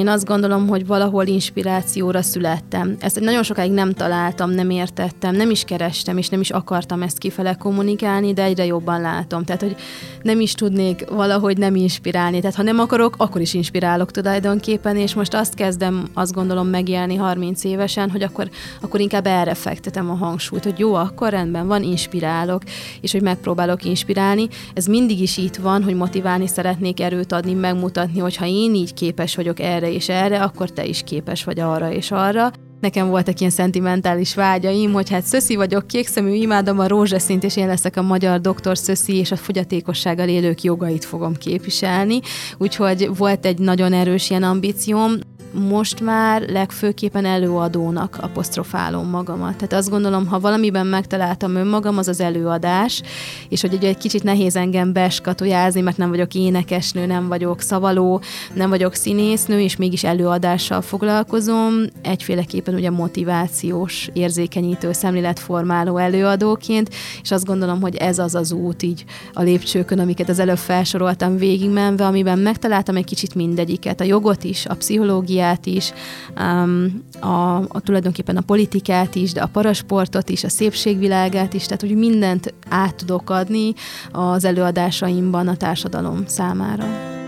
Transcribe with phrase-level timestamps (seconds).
[0.00, 2.96] Én azt gondolom, hogy valahol inspirációra születtem.
[3.00, 7.18] Ezt nagyon sokáig nem találtam, nem értettem, nem is kerestem, és nem is akartam ezt
[7.18, 9.44] kifele kommunikálni, de egyre jobban látom.
[9.44, 9.76] Tehát, hogy
[10.22, 12.40] nem is tudnék valahogy nem inspirálni.
[12.40, 17.16] Tehát, ha nem akarok, akkor is inspirálok tulajdonképpen, és most azt kezdem, azt gondolom megélni
[17.16, 21.82] 30 évesen, hogy akkor, akkor inkább erre fektetem a hangsúlyt, hogy jó, akkor rendben van,
[21.82, 22.62] inspirálok,
[23.00, 24.48] és hogy megpróbálok inspirálni.
[24.74, 28.94] Ez mindig is itt van, hogy motiválni szeretnék, erőt adni, megmutatni, hogy ha én így
[28.94, 32.50] képes vagyok erre és erre, akkor te is képes vagy arra és arra.
[32.80, 37.66] Nekem voltak ilyen szentimentális vágyaim, hogy hát szöszi vagyok, kékszemű, imádom a rózsaszint, és én
[37.66, 42.20] leszek a magyar doktor szöszi, és a fogyatékossággal élők jogait fogom képviselni.
[42.58, 45.12] Úgyhogy volt egy nagyon erős ilyen ambícióm
[45.52, 49.56] most már legfőképpen előadónak apostrofálom magamat.
[49.56, 53.02] Tehát azt gondolom, ha valamiben megtaláltam önmagam, az az előadás,
[53.48, 58.20] és hogy ugye egy kicsit nehéz engem beskatujázni, mert nem vagyok énekesnő, nem vagyok szavaló,
[58.54, 66.90] nem vagyok színésznő, és mégis előadással foglalkozom, egyféleképpen ugye motivációs, érzékenyítő, szemléletformáló előadóként,
[67.22, 71.36] és azt gondolom, hogy ez az az út így a lépcsőkön, amiket az előbb felsoroltam
[71.36, 75.92] végigmenve, amiben megtaláltam egy kicsit mindegyiket, a jogot is, a pszichológiát, médiát is,
[76.38, 81.80] um, a, a tulajdonképpen a politikát is, de a parasportot is, a szépségvilágát is, tehát
[81.80, 83.72] hogy mindent át tudok adni
[84.12, 87.18] az előadásaimban a társadalom számára.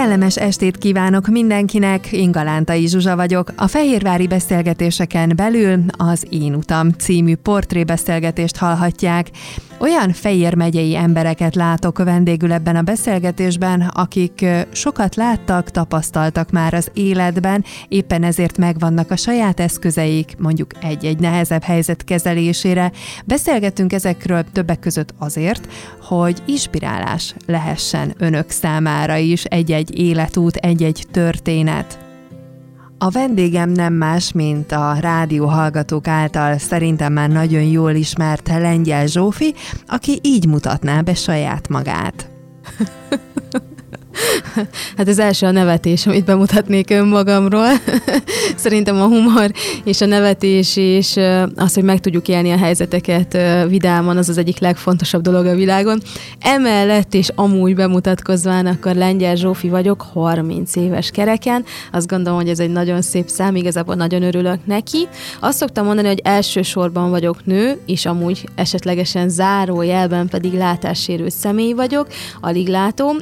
[0.00, 3.52] Kellemes estét kívánok mindenkinek, Ingalántai Zsuzsa vagyok.
[3.56, 9.30] A Fehérvári beszélgetéseken belül az Én utam című portrébeszélgetést hallhatják.
[9.80, 16.90] Olyan Fejér megyei embereket látok vendégül ebben a beszélgetésben, akik sokat láttak, tapasztaltak már az
[16.94, 22.92] életben, éppen ezért megvannak a saját eszközeik, mondjuk egy-egy nehezebb helyzet kezelésére.
[23.24, 25.68] Beszélgetünk ezekről többek között azért,
[26.02, 32.09] hogy inspirálás lehessen önök számára is egy-egy életút, egy-egy történet.
[33.02, 39.06] A vendégem nem más, mint a rádió hallgatók által szerintem már nagyon jól ismert Lengyel
[39.06, 39.54] Zsófi,
[39.86, 42.30] aki így mutatná be saját magát.
[44.96, 47.68] Hát az első a nevetés, amit bemutatnék önmagamról.
[48.56, 49.52] Szerintem a humor
[49.84, 51.16] és a nevetés és
[51.56, 53.38] az, hogy meg tudjuk élni a helyzeteket
[53.68, 56.00] vidáman, az az egyik legfontosabb dolog a világon.
[56.40, 61.64] Emellett és amúgy bemutatkozván, akkor Lengyel Zsófi vagyok, 30 éves kereken.
[61.92, 65.08] Azt gondolom, hogy ez egy nagyon szép szám, igazából nagyon örülök neki.
[65.40, 72.06] Azt szoktam mondani, hogy elsősorban vagyok nő, és amúgy esetlegesen zárójelben pedig látássérült személy vagyok,
[72.40, 73.16] alig látom,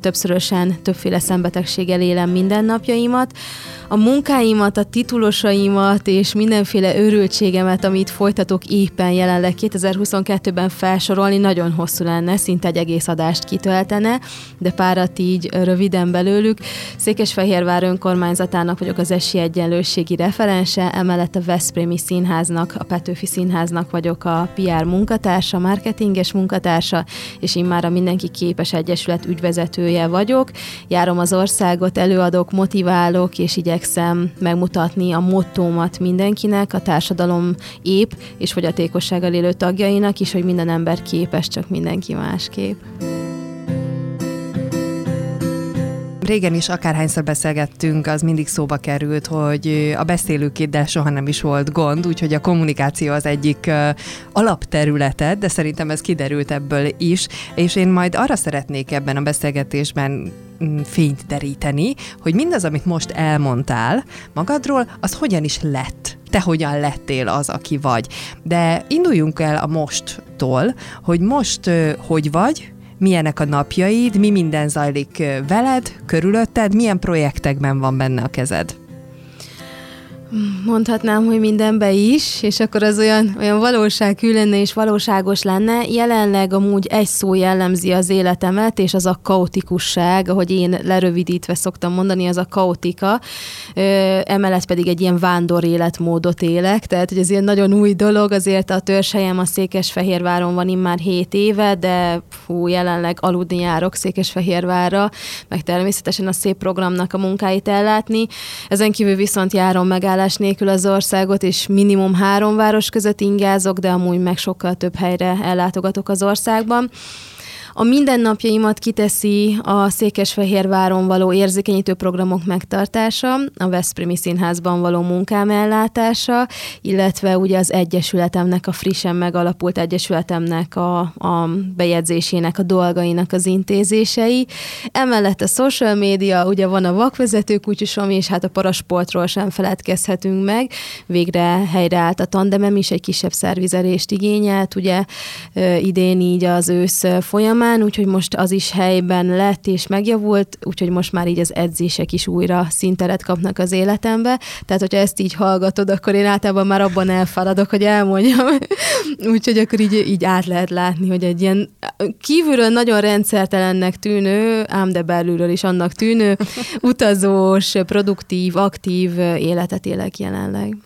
[0.00, 3.32] többszörös rendszeresen többféle szembetegséggel élem mindennapjaimat.
[3.88, 12.04] A munkáimat, a titulosaimat és mindenféle örültségemet, amit folytatok éppen jelenleg 2022-ben felsorolni, nagyon hosszú
[12.04, 14.20] lenne, szinte egy egész adást kitöltene,
[14.58, 16.58] de párat így röviden belőlük.
[16.96, 24.48] Székesfehérvár önkormányzatának vagyok az esélyegyenlőségi referense, emellett a Veszprémi Színháznak, a Petőfi Színháznak vagyok a
[24.54, 27.04] PR munkatársa, marketinges munkatársa,
[27.40, 30.50] és én már a Mindenki Képes Egyesület ügyvezetője vagyok vagyok,
[30.88, 38.52] járom az országot, előadok, motiválok, és igyekszem megmutatni a mottómat mindenkinek, a társadalom ép és
[38.52, 42.78] fogyatékossággal élő tagjainak is, hogy minden ember képes, csak mindenki másképp.
[46.22, 51.72] Régen is akárhányszor beszélgettünk, az mindig szóba került, hogy a beszélőkéddel soha nem is volt
[51.72, 53.70] gond, úgyhogy a kommunikáció az egyik
[54.32, 60.32] alapterületed, de szerintem ez kiderült ebből is, és én majd arra szeretnék ebben a beszélgetésben
[60.64, 64.04] mm, fényt deríteni, hogy mindaz, amit most elmondtál
[64.34, 68.08] magadról, az hogyan is lett te hogyan lettél az, aki vagy.
[68.42, 71.70] De induljunk el a mosttól, hogy most
[72.06, 78.28] hogy vagy, milyenek a napjaid, mi minden zajlik veled, körülötted, milyen projektekben van benne a
[78.28, 78.74] kezed?
[80.64, 85.82] Mondhatnám, hogy mindenbe is, és akkor az olyan, olyan valósághű lenne és valóságos lenne.
[85.88, 91.92] Jelenleg amúgy egy szó jellemzi az életemet, és az a kaotikusság, ahogy én lerövidítve szoktam
[91.92, 93.20] mondani, az a kaotika.
[94.24, 98.70] Emellett pedig egy ilyen vándor életmódot élek, tehát hogy ez ilyen nagyon új dolog, azért
[98.70, 105.10] a törzshelyem a Székesfehérváron van immár 7 éve, de fú, jelenleg aludni járok Székesfehérvárra,
[105.48, 108.26] meg természetesen a szép programnak a munkáit ellátni.
[108.68, 113.78] Ezen kívül viszont járom megáll megállás nélkül az országot, és minimum három város között ingázok,
[113.78, 116.90] de amúgy meg sokkal több helyre ellátogatok az országban.
[117.72, 126.46] A mindennapjaimat kiteszi a Székesfehérváron való érzékenyítő programok megtartása, a Veszprémi Színházban való munkám ellátása,
[126.80, 134.46] illetve ugye az Egyesületemnek, a frissen megalapult Egyesületemnek a, a bejegyzésének, a dolgainak az intézései.
[134.92, 140.44] Emellett a social média, ugye van a vakvezető kutyusom, és hát a parasportról sem feledkezhetünk
[140.44, 140.70] meg.
[141.06, 145.04] Végre helyreállt a tandemem is, egy kisebb szervizelést igényelt, ugye
[145.80, 151.12] idén így az ősz folyamán, úgyhogy most az is helyben lett és megjavult, úgyhogy most
[151.12, 154.40] már így az edzések is újra szinteret kapnak az életembe.
[154.64, 158.46] Tehát, hogyha ezt így hallgatod, akkor én általában már abban elfáradok, hogy elmondjam.
[159.32, 161.70] úgyhogy akkor így, így át lehet látni, hogy egy ilyen
[162.20, 166.36] kívülről nagyon rendszertelennek tűnő, ám de belülről is annak tűnő,
[166.80, 170.76] utazós, produktív, aktív életet élek jelenleg.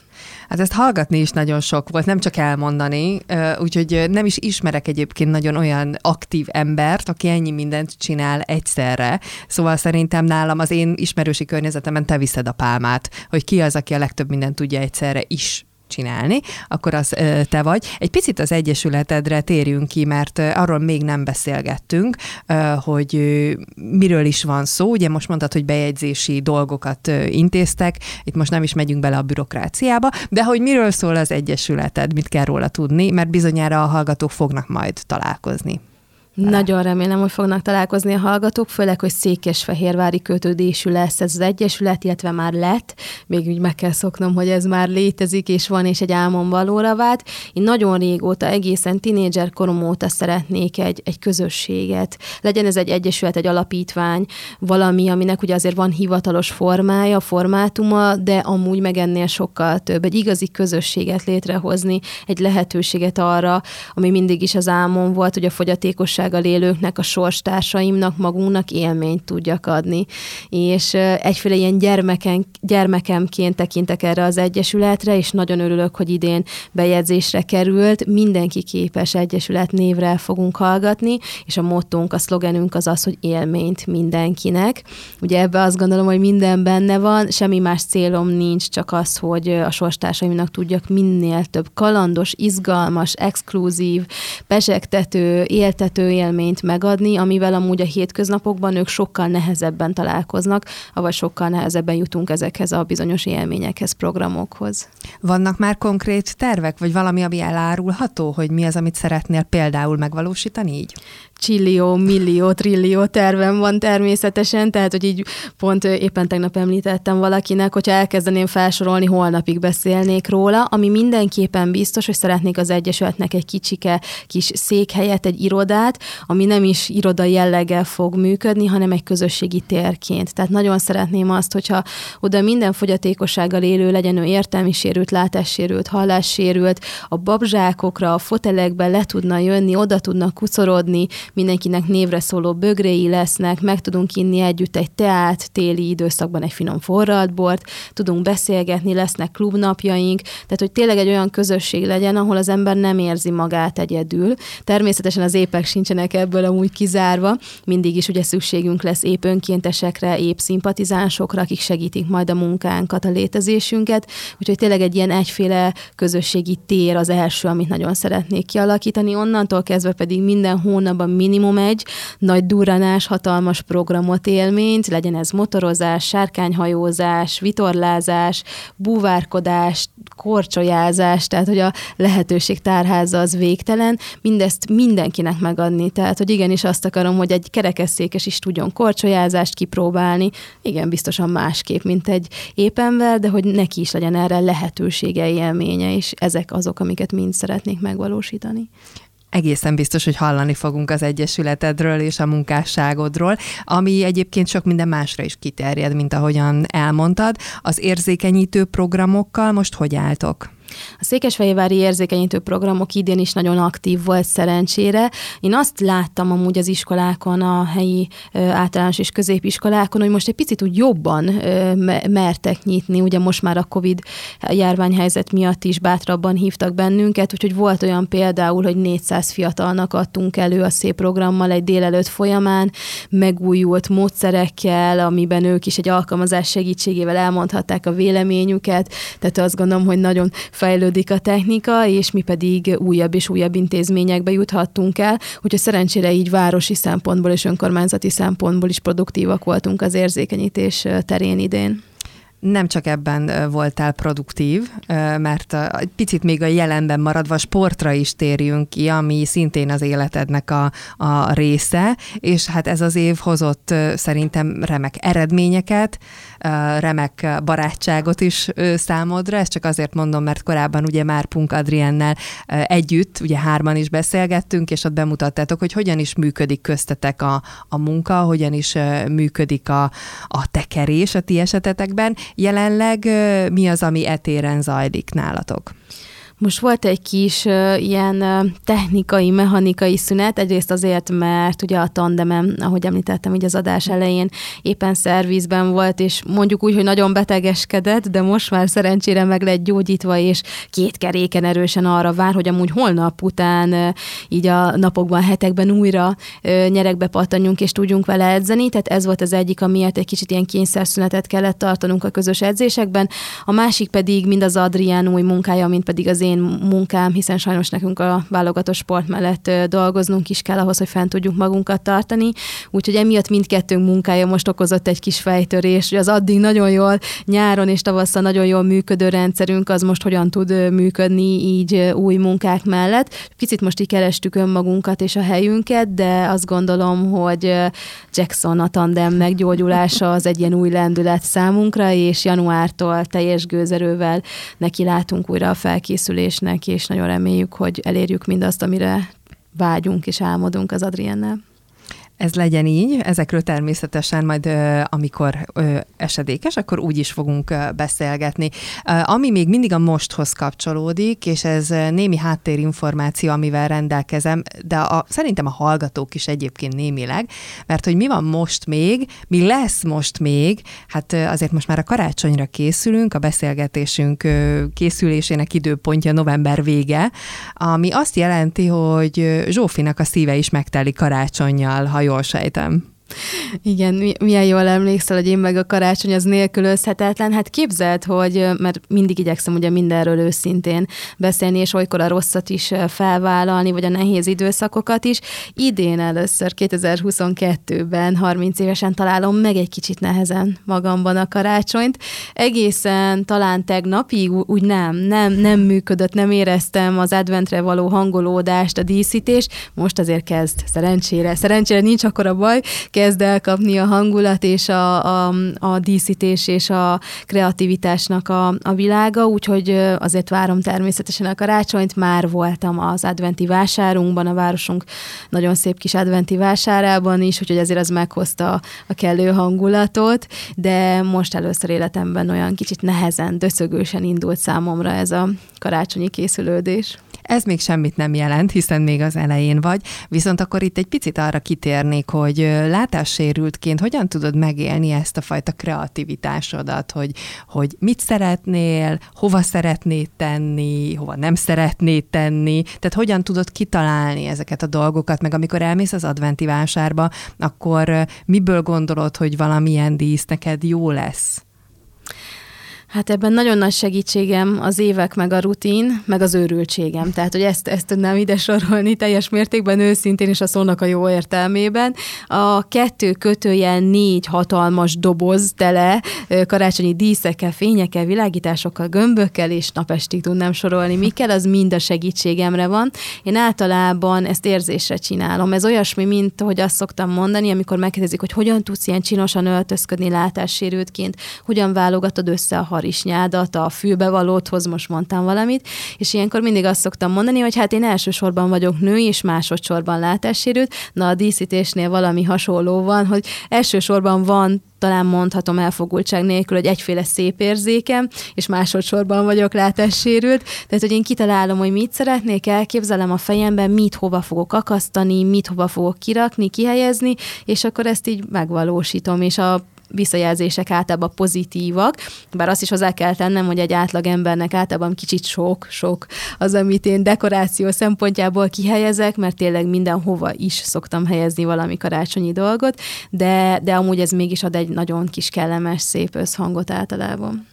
[0.48, 3.20] Hát ezt hallgatni is nagyon sok volt, nem csak elmondani,
[3.58, 9.20] úgyhogy nem is ismerek egyébként nagyon olyan aktív embert, aki ennyi mindent csinál egyszerre.
[9.48, 13.94] Szóval szerintem nálam az én ismerősi környezetemen te viszed a pálmát, hogy ki az, aki
[13.94, 17.08] a legtöbb mindent tudja egyszerre is csinálni, akkor az
[17.48, 17.96] te vagy.
[17.98, 22.16] Egy picit az Egyesületedre térjünk ki, mert arról még nem beszélgettünk,
[22.76, 23.14] hogy
[23.74, 24.90] miről is van szó.
[24.90, 30.08] Ugye most mondtad, hogy bejegyzési dolgokat intéztek, itt most nem is megyünk bele a bürokráciába,
[30.30, 34.68] de hogy miről szól az Egyesületed, mit kell róla tudni, mert bizonyára a hallgatók fognak
[34.68, 35.80] majd találkozni.
[36.34, 42.04] Nagyon remélem, hogy fognak találkozni a hallgatók, főleg, hogy Székesfehérvári kötődésű lesz ez az egyesület,
[42.04, 42.94] illetve már lett.
[43.26, 46.96] Még úgy meg kell szoknom, hogy ez már létezik, és van, és egy álmom valóra
[46.96, 47.22] vált.
[47.52, 52.18] Én nagyon régóta, egészen tinédzser korom óta szeretnék egy, egy közösséget.
[52.40, 54.24] Legyen ez egy egyesület, egy alapítvány,
[54.58, 60.04] valami, aminek ugye azért van hivatalos formája, formátuma, de amúgy meg ennél sokkal több.
[60.04, 63.62] Egy igazi közösséget létrehozni, egy lehetőséget arra,
[63.94, 69.24] ami mindig is az álmom volt, hogy a fogyatékosság fogyatékossággal élőknek, a sorstársaimnak, magunknak élményt
[69.24, 70.06] tudjak adni.
[70.48, 77.42] És egyféle ilyen gyermeken, gyermekemként tekintek erre az Egyesületre, és nagyon örülök, hogy idén bejegyzésre
[77.42, 78.06] került.
[78.06, 83.86] Mindenki képes Egyesület névre fogunk hallgatni, és a mottónk, a szlogenünk az az, hogy élményt
[83.86, 84.82] mindenkinek.
[85.20, 89.48] Ugye ebbe azt gondolom, hogy minden benne van, semmi más célom nincs, csak az, hogy
[89.48, 94.06] a sorstársaimnak tudjak minél több kalandos, izgalmas, exkluzív,
[94.46, 100.64] pesegtető, éltető élményt megadni, amivel amúgy a hétköznapokban ők sokkal nehezebben találkoznak,
[100.94, 104.88] vagy sokkal nehezebben jutunk ezekhez a bizonyos élményekhez, programokhoz.
[105.20, 110.72] Vannak már konkrét tervek, vagy valami, ami elárulható, hogy mi az, amit szeretnél például megvalósítani
[110.72, 110.94] így?
[111.36, 115.24] Csillió, millió, trillió tervem van természetesen, tehát hogy így
[115.58, 122.14] pont éppen tegnap említettem valakinek, hogyha elkezdeném felsorolni, holnapig beszélnék róla, ami mindenképpen biztos, hogy
[122.14, 128.16] szeretnék az Egyesületnek egy kicsike kis székhelyet, egy irodát, ami nem is iroda jelleggel fog
[128.16, 130.34] működni, hanem egy közösségi térként.
[130.34, 131.82] Tehát nagyon szeretném azt, hogyha
[132.20, 139.04] oda minden fogyatékossággal élő legyen ő értelmi sérült, látássérült, hallássérült, a babzsákokra, a fotelekbe le
[139.04, 144.90] tudna jönni, oda tudna kucorodni, mindenkinek névre szóló bögréi lesznek, meg tudunk inni együtt egy
[144.90, 151.08] teát, téli időszakban egy finom forralt bort, tudunk beszélgetni, lesznek klubnapjaink, tehát hogy tényleg egy
[151.08, 154.34] olyan közösség legyen, ahol az ember nem érzi magát egyedül.
[154.64, 160.38] Természetesen az épek sincsenek ebből amúgy kizárva, mindig is ugye szükségünk lesz épp önkéntesekre, épp
[160.38, 166.96] szimpatizánsokra, akik segítik majd a munkánkat, a létezésünket, úgyhogy tényleg egy ilyen egyféle közösségi tér
[166.96, 171.86] az első, amit nagyon szeretnék kialakítani, onnantól kezdve pedig minden hónapban minimum egy
[172.18, 178.42] nagy duranás, hatalmas programot, élményt, legyen ez motorozás, sárkányhajózás, vitorlázás,
[178.76, 185.90] búvárkodás, korcsolyázás, tehát hogy a lehetőség tárháza az végtelen, mindezt mindenkinek megadni.
[185.90, 190.30] Tehát, hogy igenis azt akarom, hogy egy kerekesszékes is tudjon korcsolyázást kipróbálni,
[190.62, 196.12] igen, biztosan másképp, mint egy épember, de hogy neki is legyen erre lehetősége, élménye, és
[196.16, 198.68] ezek azok, amiket mind szeretnék megvalósítani
[199.34, 205.24] egészen biztos, hogy hallani fogunk az Egyesületedről és a munkásságodról, ami egyébként sok minden másra
[205.24, 207.36] is kiterjed, mint ahogyan elmondtad.
[207.60, 210.53] Az érzékenyítő programokkal most hogy álltok?
[210.98, 215.10] A Székesfehérvári érzékenyítő programok idén is nagyon aktív volt szerencsére.
[215.40, 220.62] Én azt láttam amúgy az iskolákon, a helyi általános és középiskolákon, hogy most egy picit
[220.62, 221.24] úgy jobban
[222.08, 223.00] mertek nyitni.
[223.00, 223.98] Ugye most már a Covid
[224.50, 230.62] járványhelyzet miatt is bátrabban hívtak bennünket, úgyhogy volt olyan például, hogy 400 fiatalnak adtunk elő
[230.62, 232.72] a szép programmal egy délelőtt folyamán,
[233.10, 239.98] megújult módszerekkel, amiben ők is egy alkalmazás segítségével elmondhatták a véleményüket, tehát azt gondolom, hogy
[239.98, 240.30] nagyon
[240.64, 246.30] fejlődik a technika, és mi pedig újabb és újabb intézményekbe juthattunk el, úgyhogy szerencsére így
[246.30, 251.82] városi szempontból és önkormányzati szempontból is produktívak voltunk az érzékenyítés terén idén.
[252.40, 254.70] Nem csak ebben voltál produktív,
[255.18, 260.50] mert egy picit még a jelenben maradva sportra is térjünk ki, ami szintén az életednek
[260.50, 265.98] a, a része, és hát ez az év hozott szerintem remek eredményeket,
[266.78, 273.20] remek barátságot is számodra, ezt csak azért mondom, mert korábban ugye már Punk Adriennel együtt,
[273.20, 278.20] ugye hárman is beszélgettünk, és ott bemutattátok, hogy hogyan is működik köztetek a, a munka,
[278.20, 278.76] hogyan is
[279.08, 279.82] működik a,
[280.26, 282.16] a tekerés a ti esetetekben.
[282.34, 283.08] Jelenleg
[283.52, 285.72] mi az, ami etéren zajlik nálatok?
[286.44, 291.88] Most volt egy kis uh, ilyen uh, technikai, mechanikai szünet, egyrészt azért, mert ugye a
[291.88, 294.28] tandemem, ahogy említettem így az adás elején,
[294.62, 299.64] éppen szervizben volt, és mondjuk úgy, hogy nagyon betegeskedett, de most már szerencsére meg lett
[299.64, 303.88] gyógyítva, és két keréken erősen arra vár, hogy amúgy holnap után uh,
[304.28, 309.20] így a napokban, hetekben újra uh, nyerekbe pattanjunk, és tudjunk vele edzeni, tehát ez volt
[309.20, 313.08] az egyik, amiért egy kicsit ilyen kényszerszünetet kellett tartanunk a közös edzésekben.
[313.44, 317.68] A másik pedig mind az Adrián új munkája, mint pedig az én munkám, hiszen sajnos
[317.68, 322.30] nekünk a válogatott sport mellett dolgoznunk is kell ahhoz, hogy fent tudjuk magunkat tartani.
[322.70, 327.68] Úgyhogy emiatt mindkettőnk munkája most okozott egy kis fejtörés, hogy az addig nagyon jól nyáron
[327.68, 333.14] és tavasszal nagyon jól működő rendszerünk az most hogyan tud működni így új munkák mellett.
[333.36, 337.54] Picit most így kerestük önmagunkat és a helyünket, de azt gondolom, hogy
[338.12, 344.22] Jackson a tandem meggyógyulása az egy ilyen új lendület számunkra, és januártól teljes gőzerővel
[344.58, 349.08] neki látunk újra a felkészülésre készülésnek, és nagyon reméljük, hogy elérjük mindazt, amire
[349.56, 351.42] vágyunk és álmodunk az Adriennel.
[352.16, 354.48] Ez legyen így, ezekről természetesen majd
[354.84, 355.46] amikor
[355.96, 358.48] esedékes, akkor úgy is fogunk beszélgetni.
[359.02, 365.46] Ami még mindig a mosthoz kapcsolódik, és ez némi háttérinformáció, amivel rendelkezem, de a, szerintem
[365.46, 367.28] a hallgatók is egyébként némileg,
[367.66, 371.82] mert hogy mi van most még, mi lesz most még, hát azért most már a
[371.82, 374.28] karácsonyra készülünk, a beszélgetésünk
[374.74, 377.10] készülésének időpontja november vége,
[377.52, 382.93] ami azt jelenti, hogy Zsófinak a szíve is megteli karácsonyjal, ha jól sejtem.
[383.62, 387.32] Igen, milyen jól emlékszel, hogy én meg a karácsony az nélkülözhetetlen.
[387.32, 390.86] Hát képzeld, hogy, mert mindig igyekszem ugye mindenről őszintén
[391.18, 395.20] beszélni, és olykor a rosszat is felvállalni, vagy a nehéz időszakokat is.
[395.54, 401.98] Idén először, 2022-ben, 30 évesen találom meg egy kicsit nehezen magamban a karácsonyt.
[402.32, 408.82] Egészen talán tegnapig úgy nem, nem, nem működött, nem éreztem az adventre való hangolódást, a
[408.82, 409.52] díszítést.
[409.74, 411.34] Most azért kezd, szerencsére.
[411.34, 416.70] Szerencsére nincs akkor a baj, kezd elkapni a hangulat és a, a, a díszítés és
[416.70, 421.96] a kreativitásnak a, a világa, úgyhogy azért várom természetesen a karácsonyt.
[421.96, 424.84] Már voltam az adventi vásárunkban, a városunk
[425.28, 431.34] nagyon szép kis adventi vásárában is, úgyhogy ezért az meghozta a kellő hangulatot, de most
[431.34, 436.98] először életemben olyan kicsit nehezen, döcögősen indult számomra ez a karácsonyi készülődés.
[437.24, 441.18] Ez még semmit nem jelent, hiszen még az elején vagy, viszont akkor itt egy picit
[441.18, 442.36] arra kitérnék, hogy
[442.68, 447.10] látássérültként hogyan tudod megélni ezt a fajta kreativitásodat, hogy,
[447.48, 454.62] hogy mit szeretnél, hova szeretnéd tenni, hova nem szeretnéd tenni, tehát hogyan tudod kitalálni ezeket
[454.62, 460.62] a dolgokat, meg amikor elmész az adventi vásárba, akkor miből gondolod, hogy valamilyen dísz neked
[460.62, 461.44] jó lesz?
[462.94, 467.12] Hát ebben nagyon nagy segítségem az évek, meg a rutin, meg az őrültségem.
[467.12, 471.08] Tehát, hogy ezt, ezt tudnám ide sorolni teljes mértékben, őszintén is a szónak a jó
[471.08, 471.94] értelmében.
[472.26, 476.02] A kettő kötőjel négy hatalmas doboz tele
[476.46, 480.96] karácsonyi díszekkel, fényekkel, világításokkal, gömbökkel és napestig tudnám sorolni.
[480.96, 482.90] Mikkel, az mind a segítségemre van.
[483.22, 485.52] Én általában ezt érzésre csinálom.
[485.52, 490.10] Ez olyasmi, mint hogy azt szoktam mondani, amikor megkérdezik, hogy hogyan tudsz ilyen csinosan öltözködni
[490.10, 496.80] látássérültként, hogyan válogatod össze a harisnyádat, a fülbevalóthoz, most mondtam valamit, és ilyenkor mindig azt
[496.80, 502.22] szoktam mondani, hogy hát én elsősorban vagyok nő, és másodszorban látássérült, na a díszítésnél valami
[502.22, 509.24] hasonló van, hogy elsősorban van talán mondhatom elfogultság nélkül, hogy egyféle szép érzékem, és másodszorban
[509.24, 510.42] vagyok látássérült.
[510.42, 515.46] Tehát, hogy én kitalálom, hogy mit szeretnék, elképzelem a fejemben, mit hova fogok akasztani, mit
[515.46, 517.14] hova fogok kirakni, kihelyezni,
[517.44, 519.64] és akkor ezt így megvalósítom, és a
[519.94, 521.94] visszajelzések általában pozitívak,
[522.32, 526.06] bár azt is hozzá kell tennem, hogy egy átlag embernek általában kicsit sok, sok
[526.38, 532.80] az, amit én dekoráció szempontjából kihelyezek, mert tényleg mindenhova is szoktam helyezni valami karácsonyi dolgot,
[533.10, 537.52] de, de amúgy ez mégis ad egy nagyon kis kellemes, szép összhangot általában.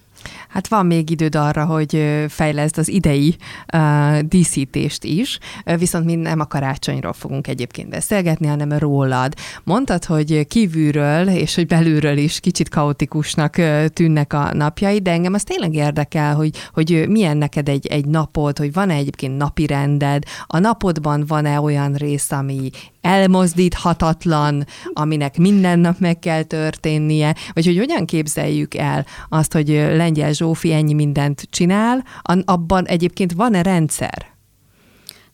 [0.52, 3.36] Hát van még időd arra, hogy fejleszd az idei
[3.74, 5.40] uh, díszítést is,
[5.78, 9.34] viszont mi nem a karácsonyról fogunk egyébként beszélgetni, hanem rólad.
[9.64, 13.56] Mondtad, hogy kívülről és hogy belülről is kicsit kaotikusnak
[13.94, 18.58] tűnnek a napjai, de engem az tényleg érdekel, hogy, hogy milyen neked egy, egy napod,
[18.58, 22.70] hogy van-e egyébként napi rended, a napodban van-e olyan rész, ami
[23.02, 30.34] elmozdíthatatlan, aminek minden nap meg kell történnie, vagy hogy hogyan képzeljük el azt, hogy Lengyel
[30.42, 32.06] Zsófi ennyi mindent csinál,
[32.46, 34.31] abban egyébként van-e rendszer?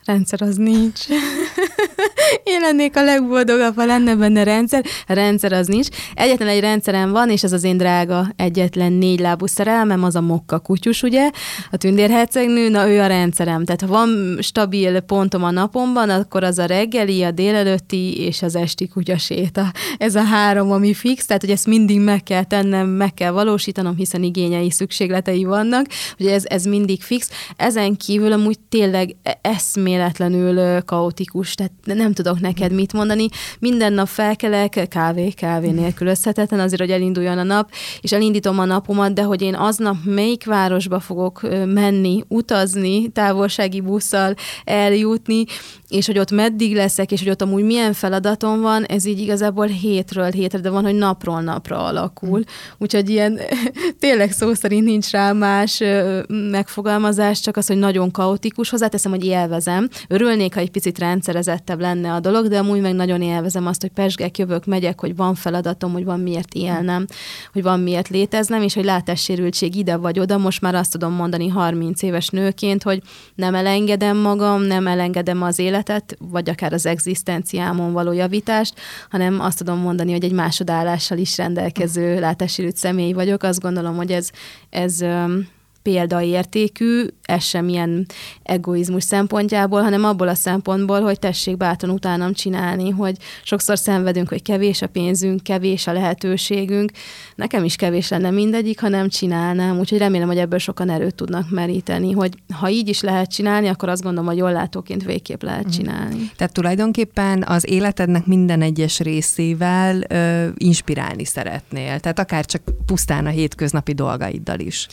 [0.07, 0.99] Rendszer az nincs.
[2.43, 4.85] Én lennék a legboldogabb, ha lenne benne rendszer.
[5.07, 5.87] Rendszer az nincs.
[6.13, 10.21] Egyetlen egy rendszerem van, és ez az én drága egyetlen négy lábú szerelmem, az a
[10.21, 11.29] mokka kutyus, ugye?
[11.71, 13.65] A tündérhercegnő, na ő a rendszerem.
[13.65, 18.55] Tehát ha van stabil pontom a napomban, akkor az a reggeli, a délelőtti és az
[18.55, 19.71] esti kutyaséta.
[19.97, 23.95] Ez a három, ami fix, tehát hogy ezt mindig meg kell tennem, meg kell valósítanom,
[23.95, 25.85] hiszen igényei, szükségletei vannak,
[26.17, 27.29] hogy ez, ez mindig fix.
[27.57, 29.15] Ezen kívül amúgy tényleg
[29.99, 33.27] eszméletlenül kaotikus, tehát nem tudok neked mit mondani.
[33.59, 39.13] Minden nap felkelek, kávé, kávé nélkülözhetetlen azért, hogy elinduljon a nap, és elindítom a napomat,
[39.13, 45.45] de hogy én aznap melyik városba fogok menni, utazni, távolsági busszal eljutni,
[45.89, 49.65] és hogy ott meddig leszek, és hogy ott amúgy milyen feladatom van, ez így igazából
[49.65, 52.43] hétről hétre, de van, hogy napról napra alakul.
[52.77, 53.39] Úgyhogy ilyen
[53.99, 55.83] tényleg szó szerint nincs rá más
[56.27, 58.69] megfogalmazás, csak az, hogy nagyon kaotikus.
[58.69, 59.86] Hozzáteszem, hogy élvezem.
[60.07, 63.91] Örülnék, ha egy picit rendszerezettebb lenne a dolog, de amúgy meg nagyon élvezem azt, hogy
[63.91, 67.05] pesgek, jövök, megyek, hogy van feladatom, hogy van miért élnem,
[67.53, 70.37] hogy van miért léteznem, és hogy látássérültség ide vagy oda.
[70.37, 73.01] Most már azt tudom mondani 30 éves nőként, hogy
[73.35, 78.73] nem elengedem magam, nem elengedem az életet, vagy akár az egzisztenciámon való javítást,
[79.09, 83.43] hanem azt tudom mondani, hogy egy másodállással is rendelkező látássérült személy vagyok.
[83.43, 84.29] Azt gondolom, hogy ez,
[84.69, 85.01] ez
[85.87, 88.05] példaértékű, ez sem ilyen
[88.43, 94.41] egoizmus szempontjából, hanem abból a szempontból, hogy tessék bátran utánam csinálni, hogy sokszor szenvedünk, hogy
[94.41, 96.91] kevés a pénzünk, kevés a lehetőségünk.
[97.35, 101.49] Nekem is kevés lenne mindegyik, ha nem csinálnám, úgyhogy remélem, hogy ebből sokan erőt tudnak
[101.49, 105.63] meríteni, hogy ha így is lehet csinálni, akkor azt gondolom, hogy jól látóként végképp lehet
[105.63, 105.71] mhm.
[105.71, 106.31] csinálni.
[106.35, 113.29] Tehát tulajdonképpen az életednek minden egyes részével ö, inspirálni szeretnél, tehát akár csak pusztán a
[113.29, 114.87] hétköznapi dolgaiddal is.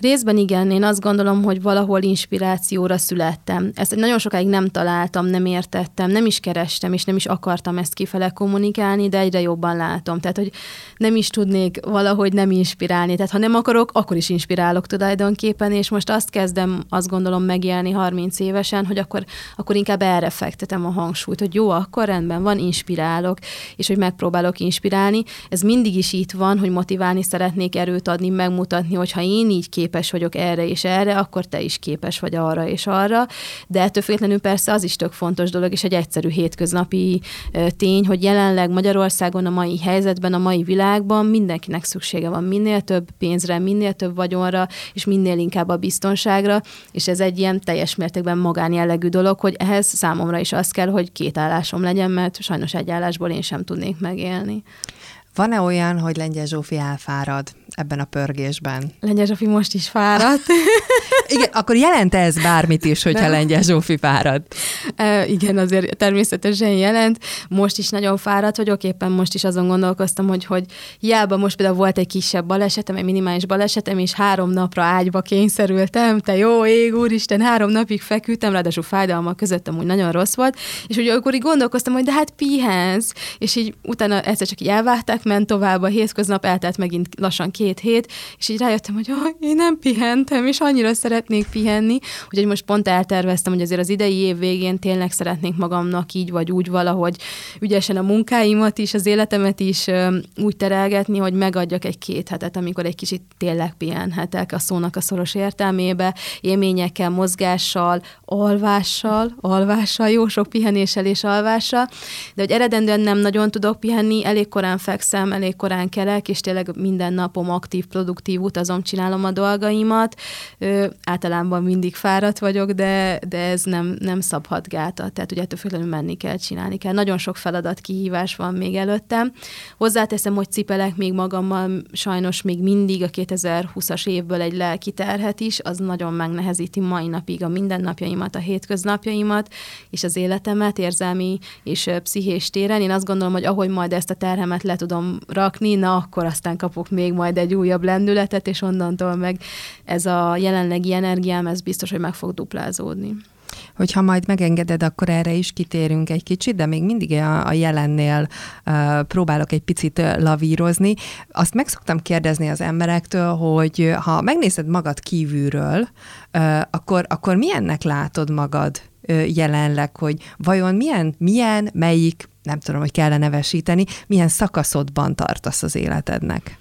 [0.00, 3.70] Részben igen, én azt gondolom, hogy valahol inspirációra születtem.
[3.74, 7.94] Ezt nagyon sokáig nem találtam, nem értettem, nem is kerestem, és nem is akartam ezt
[7.94, 10.20] kifele kommunikálni, de egyre jobban látom.
[10.20, 10.50] Tehát, hogy
[10.96, 13.14] nem is tudnék valahogy nem inspirálni.
[13.14, 17.90] Tehát, ha nem akarok, akkor is inspirálok tulajdonképpen, és most azt kezdem, azt gondolom megélni
[17.90, 19.24] 30 évesen, hogy akkor,
[19.56, 23.38] akkor inkább erre fektetem a hangsúlyt, hogy jó, akkor rendben van, inspirálok,
[23.76, 25.22] és hogy megpróbálok inspirálni.
[25.48, 29.68] Ez mindig is itt van, hogy motiválni szeretnék, erőt adni, megmutatni, hogy ha én így
[29.68, 33.26] kép képes vagyok erre és erre, akkor te is képes vagy arra és arra.
[33.66, 37.20] De ettől függetlenül persze az is tök fontos dolog, és egy egyszerű hétköznapi
[37.76, 43.08] tény, hogy jelenleg Magyarországon a mai helyzetben, a mai világban mindenkinek szüksége van minél több
[43.18, 46.60] pénzre, minél több vagyonra, és minél inkább a biztonságra,
[46.92, 51.12] és ez egy ilyen teljes mértékben magánjellegű dolog, hogy ehhez számomra is az kell, hogy
[51.12, 54.62] két állásom legyen, mert sajnos egy állásból én sem tudnék megélni.
[55.34, 58.92] Van-e olyan, hogy Lengyel Zsófi elfárad ebben a pörgésben?
[59.00, 60.42] Lengyel Zsófi most is fáradt.
[61.34, 63.30] igen, akkor jelent ez bármit is, hogyha Nem.
[63.30, 64.42] Lengyel Zsófi fárad?
[64.96, 67.18] E, igen, azért természetesen jelent.
[67.48, 70.64] Most is nagyon fáradt vagyok, éppen most is azon gondolkoztam, hogy, hogy
[70.98, 76.18] hiába most például volt egy kisebb balesetem, egy minimális balesetem, és három napra ágyba kényszerültem,
[76.18, 80.56] te jó ég, úristen, három napig feküdtem, ráadásul fájdalmak között amúgy nagyon rossz volt,
[80.86, 84.68] és ugye akkor így gondolkoztam, hogy de hát pihensz, és így utána egyszer csak így
[84.68, 89.28] elvágták, ment tovább a hétköznap, eltelt megint lassan két hét, és így rájöttem, hogy oh,
[89.40, 91.98] én nem pihentem, és annyira szeretnék pihenni,
[92.30, 96.50] úgyhogy most pont elterveztem, hogy azért az idei év végén tényleg szeretnék magamnak így vagy
[96.50, 97.16] úgy valahogy
[97.60, 99.86] ügyesen a munkáimat is, az életemet is
[100.36, 105.00] úgy terelgetni, hogy megadjak egy két hetet, amikor egy kicsit tényleg pihenhetek a szónak a
[105.00, 111.88] szoros értelmébe, élményekkel, mozgással, alvással, alvással, jó sok pihenéssel és alvással,
[112.34, 116.76] de hogy eredendően nem nagyon tudok pihenni, elég korán fekszem, elég korán kelek, és tényleg
[116.76, 120.16] minden napom aktív, produktív utazom, csinálom a dolgaimat.
[120.58, 125.12] Ö, általában mindig fáradt vagyok, de, de ez nem, nem szabhat gátat.
[125.12, 126.92] Tehát ugye ettől függetlenül menni kell, csinálni kell.
[126.92, 129.32] Nagyon sok feladat, kihívás van még előttem.
[129.78, 135.60] Hozzáteszem, hogy cipelek még magammal sajnos még mindig a 2020-as évből egy lelki terhet is,
[135.60, 139.48] az nagyon megnehezíti mai napig a mindennapjaimat, a hétköznapjaimat,
[139.90, 142.80] és az életemet érzelmi és pszichés téren.
[142.80, 146.56] Én azt gondolom, hogy ahogy majd ezt a terhemet le tudom rakni, na akkor aztán
[146.56, 149.40] kapok még majd egy újabb lendületet, és onnantól meg
[149.84, 153.16] ez a jelenlegi energiám, ez biztos, hogy meg fog duplázódni.
[153.76, 158.28] Hogyha majd megengeded, akkor erre is kitérünk egy kicsit, de még mindig a, a jelennél
[158.66, 160.94] uh, próbálok egy picit lavírozni.
[161.30, 165.88] Azt meg szoktam kérdezni az emberektől, hogy ha megnézed magad kívülről,
[166.32, 172.80] uh, akkor, akkor milyennek látod magad uh, jelenleg, hogy vajon milyen, milyen, melyik, nem tudom,
[172.80, 176.58] hogy kellene nevesíteni, milyen szakaszodban tartasz az életednek?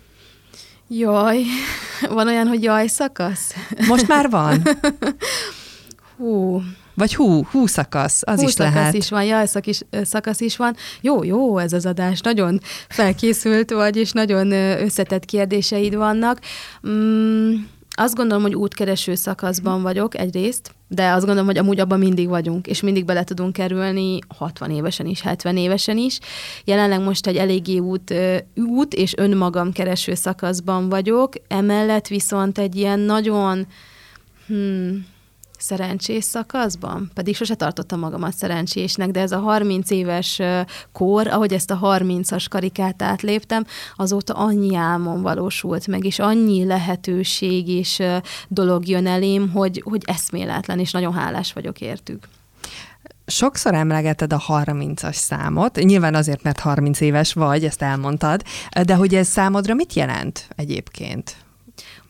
[0.91, 1.43] Jaj,
[2.15, 3.54] van olyan, hogy jaj szakasz?
[3.88, 4.62] Most már van.
[6.17, 6.62] Hú.
[6.93, 8.93] Vagy hú, hú szakasz, az hú is szakasz lehet.
[8.93, 10.75] is van, jaj is, szakasz is van.
[11.02, 16.39] Jó, jó ez az adás, nagyon felkészült vagy, és nagyon összetett kérdéseid vannak.
[16.88, 17.54] Mm,
[18.00, 22.68] azt gondolom, hogy útkereső szakaszban vagyok egyrészt, de azt gondolom, hogy amúgy abban mindig vagyunk,
[22.68, 26.20] és mindig bele tudunk kerülni 60 évesen is, 70 évesen is.
[26.66, 28.14] Jelenleg most egy eléggé út,
[28.56, 33.68] út és önmagam kereső szakaszban vagyok, emellett viszont egy ilyen nagyon
[34.48, 35.06] hmm,
[35.60, 40.41] szerencsés szakaszban, pedig sose tartottam magamat szerencsésnek, de ez a 30 éves
[40.91, 47.67] kor, ahogy ezt a 30-as karikát átléptem, azóta annyi álmom valósult meg, és annyi lehetőség
[47.67, 48.02] és
[48.48, 52.28] dolog jön elém, hogy, hogy eszméletlen, és nagyon hálás vagyok értük.
[53.26, 58.43] Sokszor emlegeted a 30-as számot, nyilván azért, mert 30 éves vagy, ezt elmondtad,
[58.84, 61.36] de hogy ez számodra mit jelent egyébként?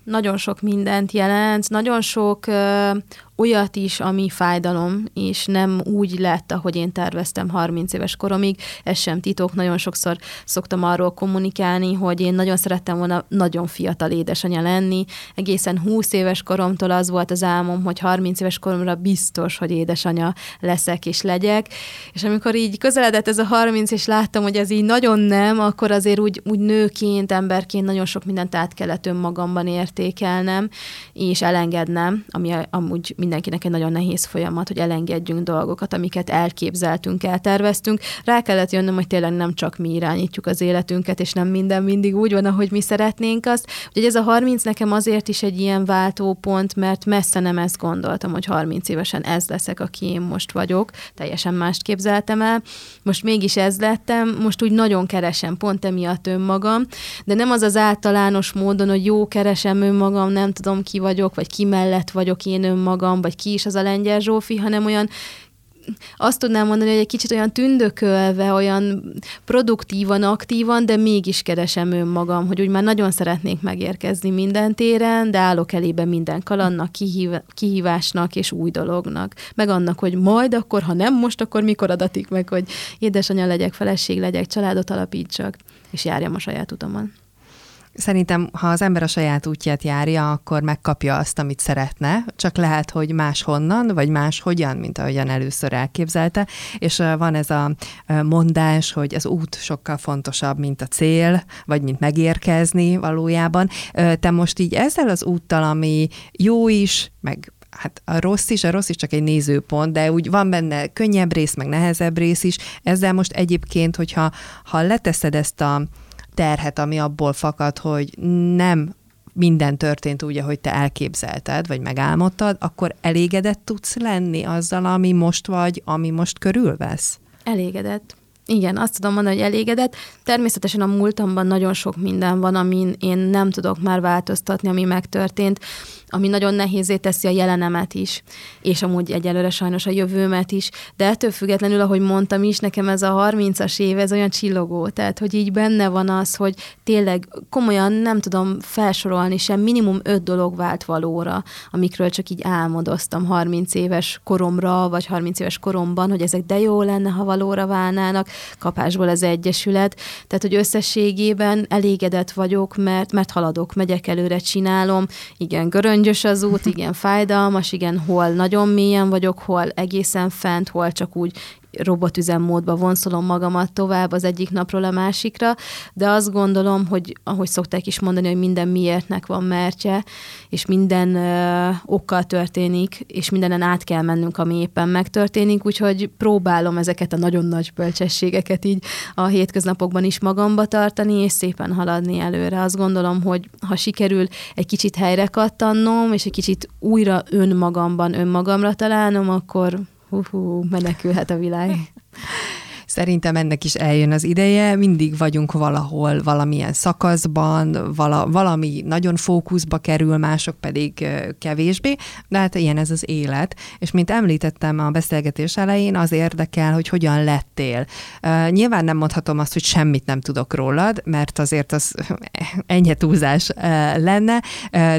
[0.03, 2.91] Nagyon sok mindent jelent, nagyon sok ö,
[3.39, 8.58] olyat is, ami fájdalom, és nem úgy lett, ahogy én terveztem 30 éves koromig.
[8.84, 14.12] Ez sem titok, nagyon sokszor szoktam arról kommunikálni, hogy én nagyon szerettem volna nagyon fiatal
[14.12, 15.06] édesanyja lenni.
[15.36, 20.34] Egészen 20 éves koromtól az volt az álmom, hogy 30 éves koromra biztos, hogy édesanyja
[20.60, 21.67] leszek és legyek.
[22.13, 25.91] És amikor így közeledett ez a 30, és láttam, hogy ez így nagyon nem, akkor
[25.91, 30.69] azért úgy, úgy nőként, emberként nagyon sok mindent át kellett önmagamban értékelnem,
[31.13, 37.99] és elengednem, ami amúgy mindenkinek egy nagyon nehéz folyamat, hogy elengedjünk dolgokat, amiket elképzeltünk, elterveztünk.
[38.25, 42.15] Rá kellett jönnöm, hogy tényleg nem csak mi irányítjuk az életünket, és nem minden mindig
[42.15, 43.67] úgy van, ahogy mi szeretnénk azt.
[43.87, 48.31] Úgyhogy ez a 30 nekem azért is egy ilyen váltópont, mert messze nem ezt gondoltam,
[48.31, 50.91] hogy 30 évesen ez leszek, aki én most vagyok.
[51.15, 52.61] Teljesen mást képzeltem el.
[53.03, 56.83] Most mégis ez lettem, most úgy nagyon keresem, pont emiatt önmagam,
[57.25, 61.47] de nem az az általános módon, hogy jó keresem önmagam, nem tudom ki vagyok, vagy
[61.47, 65.10] ki mellett vagyok én önmagam, vagy ki is az a lengyel Zsófi, hanem olyan
[66.17, 69.13] azt tudnám mondani, hogy egy kicsit olyan tündökölve, olyan
[69.45, 75.38] produktívan, aktívan, de mégis keresem önmagam, hogy úgy már nagyon szeretnék megérkezni minden téren, de
[75.38, 79.36] állok elébe minden kalannak, kihív, kihívásnak és új dolognak.
[79.55, 82.63] Meg annak, hogy majd akkor, ha nem most, akkor mikor adatik meg, hogy
[82.99, 85.58] édesanyja legyek, feleség legyek, családot alapítsak,
[85.89, 87.12] és járjam a saját utamon.
[87.99, 92.91] Szerintem, ha az ember a saját útját járja, akkor megkapja azt, amit szeretne, csak lehet,
[92.91, 97.75] hogy máshonnan, vagy máshogyan, mint ahogyan először elképzelte, és van ez a
[98.23, 103.69] mondás, hogy az út sokkal fontosabb, mint a cél, vagy mint megérkezni valójában.
[104.19, 108.71] Te most így ezzel az úttal, ami jó is, meg hát a rossz is, a
[108.71, 112.57] rossz is csak egy nézőpont, de úgy van benne könnyebb rész, meg nehezebb rész is.
[112.83, 114.31] Ezzel most egyébként, hogyha
[114.63, 115.81] ha leteszed ezt a
[116.39, 118.17] terhet, ami abból fakad, hogy
[118.56, 118.93] nem
[119.34, 125.47] minden történt úgy, ahogy te elképzelted, vagy megálmodtad, akkor elégedett tudsz lenni azzal, ami most
[125.47, 127.19] vagy, ami most körülvesz?
[127.43, 128.15] Elégedett.
[128.49, 129.95] Igen, azt tudom mondani, hogy elégedett.
[130.23, 135.59] Természetesen a múltamban nagyon sok minden van, amin én nem tudok már változtatni, ami megtörtént
[136.09, 138.23] ami nagyon nehézé teszi a jelenemet is,
[138.62, 143.01] és amúgy egyelőre sajnos a jövőmet is, de ettől függetlenül, ahogy mondtam is, nekem ez
[143.01, 147.91] a 30-as év, ez olyan csillogó, tehát hogy így benne van az, hogy tényleg komolyan
[147.91, 154.21] nem tudom felsorolni sem, minimum öt dolog vált valóra, amikről csak így álmodoztam 30 éves
[154.23, 158.27] koromra, vagy 30 éves koromban, hogy ezek de jó lenne, ha valóra válnának,
[158.60, 159.95] kapásból az egyesület,
[160.28, 165.06] tehát hogy összességében elégedett vagyok, mert, mert haladok, megyek előre, csinálom,
[165.38, 170.69] igen, göröngy Göngyös az út, igen, fájdalmas, igen, hol nagyon mélyen vagyok, hol egészen fent,
[170.69, 171.38] hol csak úgy
[171.77, 175.55] robotüzemmódba vonszolom magamat tovább az egyik napról a másikra,
[175.93, 180.03] de azt gondolom, hogy ahogy szokták is mondani, hogy minden miértnek van mertje,
[180.49, 186.77] és minden ö, okkal történik, és mindenen át kell mennünk, ami éppen megtörténik, úgyhogy próbálom
[186.77, 192.62] ezeket a nagyon nagy bölcsességeket így a hétköznapokban is magamba tartani, és szépen haladni előre.
[192.62, 198.73] Azt gondolom, hogy ha sikerül egy kicsit helyre kattannom, és egy kicsit újra önmagamban, önmagamra
[198.73, 201.69] találnom, akkor hú, menekülhet a világ.
[202.89, 209.78] Szerintem ennek is eljön az ideje, mindig vagyunk valahol valamilyen szakaszban, vala, valami nagyon fókuszba
[209.78, 211.08] kerül, mások pedig
[211.39, 211.95] kevésbé,
[212.28, 213.56] de hát ilyen ez az élet.
[213.80, 217.86] És mint említettem a beszélgetés elején, az érdekel, hogy hogyan lettél.
[218.49, 221.95] Nyilván nem mondhatom azt, hogy semmit nem tudok rólad, mert azért az
[222.65, 223.52] enyhe túlzás
[223.95, 224.41] lenne,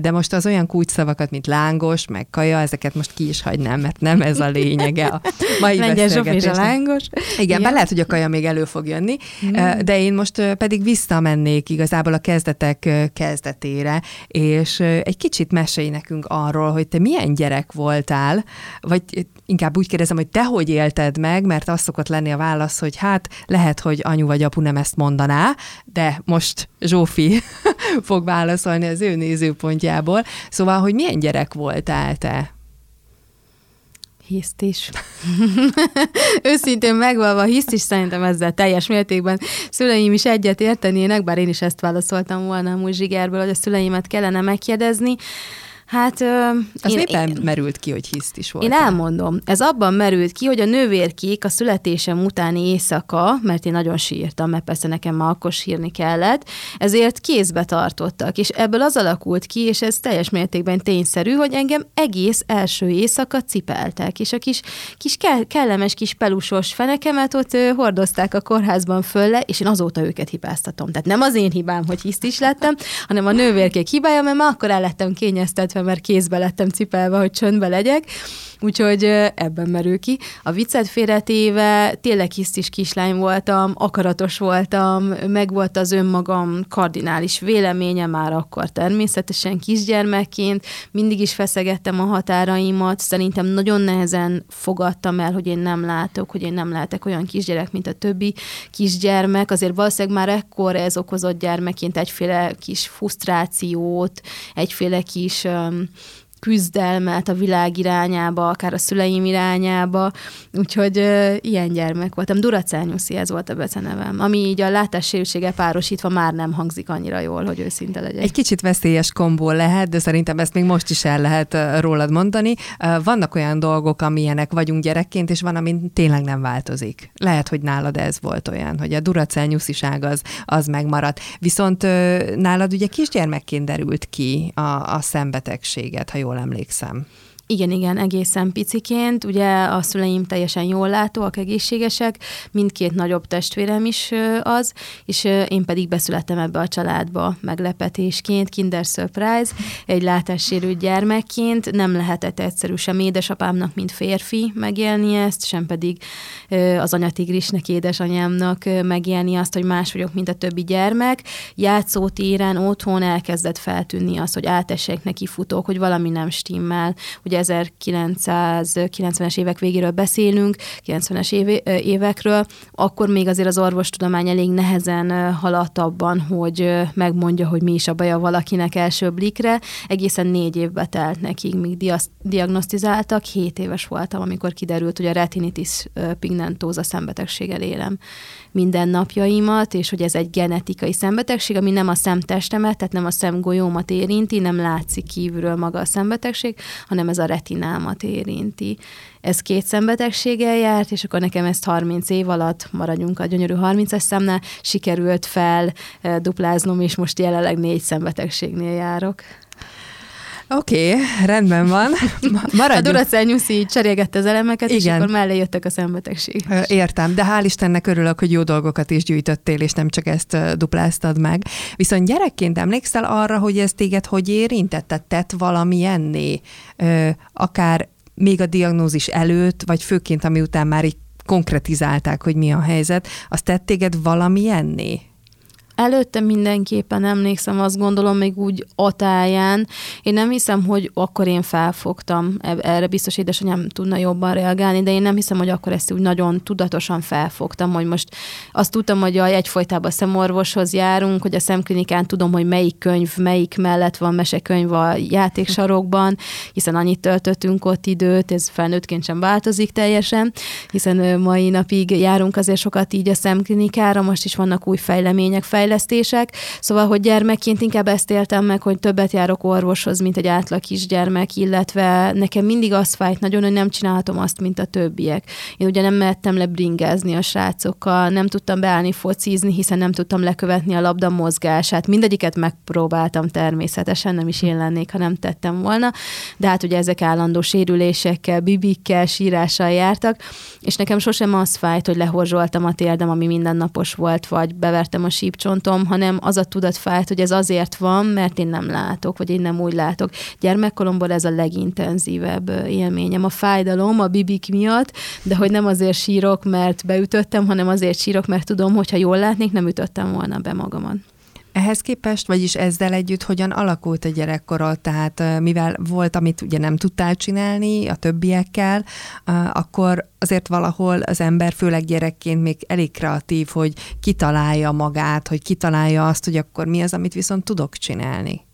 [0.01, 4.01] de most az olyan kulcsszavakat, mint lángos, meg kaja, ezeket most ki is hagynám, mert
[4.01, 5.21] nem ez a lényege a
[5.61, 6.55] mai beszélgetésnek.
[6.55, 7.03] a lángos.
[7.39, 9.17] Igen, bár lehet, hogy a kaja még elő fog jönni,
[9.47, 9.53] mm.
[9.85, 16.73] de én most pedig visszamennék igazából a kezdetek kezdetére, és egy kicsit mesélj nekünk arról,
[16.73, 18.45] hogy te milyen gyerek voltál,
[18.81, 19.03] vagy
[19.47, 22.97] inkább úgy kérdezem, hogy te hogy élted meg, mert az szokott lenni a válasz, hogy
[22.97, 27.41] hát lehet, hogy anyu vagy apu nem ezt mondaná, de most Zsófi
[28.09, 30.23] fog válaszolni az ő nézőpontjából.
[30.51, 32.59] Szóval, hogy milyen gyerek voltál te?
[34.31, 34.91] Hiszt is.
[36.53, 39.41] Őszintén megvalva hiszt is szerintem ezzel teljes mértékben
[39.71, 44.07] szüleim is egyet értenének, bár én is ezt válaszoltam volna a Zsigerből, hogy a szüleimet
[44.07, 45.17] kellene megkérdezni.
[45.91, 46.21] Hát...
[46.83, 48.65] Az én, éppen én, merült ki, hogy hiszt is volt.
[48.65, 49.39] Én elmondom.
[49.45, 54.51] Ez abban merült ki, hogy a nővérkék a születésem utáni éjszaka, mert én nagyon sírtam,
[54.51, 56.49] mert persze nekem már akkor sírni kellett,
[56.79, 61.87] ezért kézbe tartottak, és ebből az alakult ki, és ez teljes mértékben tényszerű, hogy engem
[61.95, 64.61] egész első éjszaka cipeltek, és a kis,
[64.97, 65.17] kis
[65.49, 70.91] kellemes kis pelusos fenekemet ott ö, hordozták a kórházban fölle, és én azóta őket hibáztatom.
[70.91, 72.75] Tehát nem az én hibám, hogy hiszt is lettem,
[73.07, 77.31] hanem a nővérkék hibája, mert már akkor el lettem kényeztetve mert kézbe lettem cipelve, hogy
[77.31, 78.05] csöndbe legyek,
[78.61, 80.19] úgyhogy ebben merül ki.
[80.43, 88.07] A viccet félretéve tényleg hisztis kislány voltam, akaratos voltam, meg volt az önmagam kardinális véleménye
[88.07, 95.47] már akkor természetesen kisgyermekként, mindig is feszegettem a határaimat, szerintem nagyon nehezen fogadtam el, hogy
[95.47, 98.35] én nem látok, hogy én nem lehetek olyan kisgyerek, mint a többi
[98.71, 104.21] kisgyermek, azért valószínűleg már ekkor ez okozott gyermekként egyféle kis frusztrációt,
[104.55, 105.89] egyféle kis um,
[106.41, 110.11] küzdelmet a világ irányába, akár a szüleim irányába,
[110.53, 112.41] úgyhogy ö, ilyen gyermek voltam.
[112.41, 117.45] Duracányuszi ez volt a becenevem, ami így a látássérültsége párosítva már nem hangzik annyira jól,
[117.45, 118.23] hogy őszinte legyek.
[118.23, 122.55] Egy kicsit veszélyes kombó lehet, de szerintem ezt még most is el lehet rólad mondani.
[123.05, 127.11] Vannak olyan dolgok, amilyenek vagyunk gyerekként, és van, ami tényleg nem változik.
[127.15, 131.21] Lehet, hogy nálad ez volt olyan, hogy a duracányusziság az, az megmaradt.
[131.39, 131.83] Viszont
[132.37, 134.61] nálad ugye kisgyermekként derült ki a,
[134.95, 137.07] a szembetegséget, ha jól jól emlékszem.
[137.51, 139.25] Igen, igen, egészen piciként.
[139.25, 142.19] Ugye a szüleim teljesen jól látóak, egészségesek,
[142.51, 144.11] mindkét nagyobb testvérem is
[144.43, 144.73] az,
[145.05, 149.53] és én pedig beszülettem ebbe a családba meglepetésként, kinder surprise,
[149.87, 151.71] egy látássérült gyermekként.
[151.71, 155.99] Nem lehetett egyszerű sem édesapámnak, mint férfi megélni ezt, sem pedig
[156.79, 161.23] az anyatigrisnek, édesanyámnak megélni azt, hogy más vagyok, mint a többi gyermek.
[161.55, 166.95] Játszótéren, otthon elkezdett feltűnni az, hogy átesek neki futók, hogy valami nem stimmel.
[167.25, 171.33] Ugye 1990-es évek végéről beszélünk, 90-es
[171.83, 177.89] évekről, akkor még azért az orvostudomány elég nehezen haladt abban, hogy megmondja, hogy mi is
[177.89, 179.61] a baja valakinek első blikre.
[179.89, 183.25] Egészen négy évbe telt nekik, míg diagnosztizáltak.
[183.25, 185.87] Hét éves voltam, amikor kiderült, hogy a retinitis
[186.19, 187.99] pigmentosa szembetegséggel élem
[188.53, 193.11] minden napjaimat, és hogy ez egy genetikai szembetegség, ami nem a szemtestemet, tehát nem a
[193.11, 196.57] szemgolyómat érinti, nem látszik kívülről maga a szembetegség,
[196.89, 198.79] hanem ez a retinámat érinti.
[199.21, 204.01] Ez két szembetegséggel járt, és akkor nekem ezt 30 év alatt, maradjunk a gyönyörű 30-es
[204.01, 209.23] szemnál, sikerült fel eh, dupláznom, és most jelenleg négy szembetegségnél járok.
[210.55, 211.91] Oké, okay, rendben van.
[212.53, 212.87] Maradjunk.
[212.87, 214.81] A Duracell Nyuszi cserélgette az elemeket, Igen.
[214.81, 216.45] és akkor mellé jöttek a szembetegség.
[216.67, 221.21] Értem, de hál' Istennek örülök, hogy jó dolgokat is gyűjtöttél, és nem csak ezt dupláztad
[221.21, 221.43] meg.
[221.77, 225.05] Viszont gyerekként emlékszel arra, hogy ez téged hogy érintett?
[225.09, 226.41] tett valami enné?
[227.33, 232.61] Akár még a diagnózis előtt, vagy főként ami után már így konkretizálták, hogy mi a
[232.61, 235.01] helyzet, azt tett téged valami enné?
[235.81, 239.67] Előtte mindenképpen emlékszem, azt gondolom még úgy atáján.
[240.03, 245.03] Én nem hiszem, hogy akkor én felfogtam, erre biztos édesanyám tudna jobban reagálni, de én
[245.03, 248.17] nem hiszem, hogy akkor ezt úgy nagyon tudatosan felfogtam, hogy most
[248.53, 253.97] azt tudtam, hogy egyfolytában szemorvoshoz járunk, hogy a szemklinikán tudom, hogy melyik könyv, melyik mellett
[253.97, 256.17] van mesekönyv a játéksarokban,
[256.53, 260.33] hiszen annyit töltöttünk ott időt, ez felnőttként sem változik teljesen,
[260.71, 265.70] hiszen mai napig járunk azért sokat így a szemklinikára, most is vannak új fejlemények, fejlemények
[265.71, 270.61] fejlesztések, szóval, hogy gyermekként inkább ezt éltem meg, hogy többet járok orvoshoz, mint egy átlag
[270.61, 275.25] kisgyermek, illetve nekem mindig az fájt nagyon, hogy nem csinálhatom azt, mint a többiek.
[275.57, 280.23] Én ugye nem mehettem le bringázni a srácokkal, nem tudtam beállni focizni, hiszen nem tudtam
[280.23, 281.87] lekövetni a labda mozgását.
[281.87, 285.93] Mindegyiket megpróbáltam természetesen, nem is én lennék, ha nem tettem volna,
[286.37, 290.17] de hát ugye ezek állandó sérülésekkel, bibikkel, sírással jártak,
[290.61, 295.09] és nekem sosem az fájt, hogy lehorzsoltam a térdem, ami mindennapos volt, vagy bevertem a
[295.61, 299.31] sípcsontom, hanem az a tudat fájt, hogy ez azért van, mert én nem látok, vagy
[299.31, 300.11] én nem úgy látok.
[300.41, 303.25] Gyermekkoromból ez a legintenzívebb élményem.
[303.25, 304.93] A fájdalom a bibik miatt,
[305.23, 309.19] de hogy nem azért sírok, mert beütöttem, hanem azért sírok, mert tudom, hogy ha jól
[309.19, 310.97] látnék, nem ütöttem volna be magamat.
[311.53, 314.81] Ehhez képest, vagyis ezzel együtt hogyan alakult a gyerekkorod?
[314.81, 318.85] Tehát mivel volt, amit ugye nem tudtál csinálni a többiekkel,
[319.53, 326.09] akkor azért valahol az ember, főleg gyerekként még elég kreatív, hogy kitalálja magát, hogy kitalálja
[326.09, 328.49] azt, hogy akkor mi az, amit viszont tudok csinálni.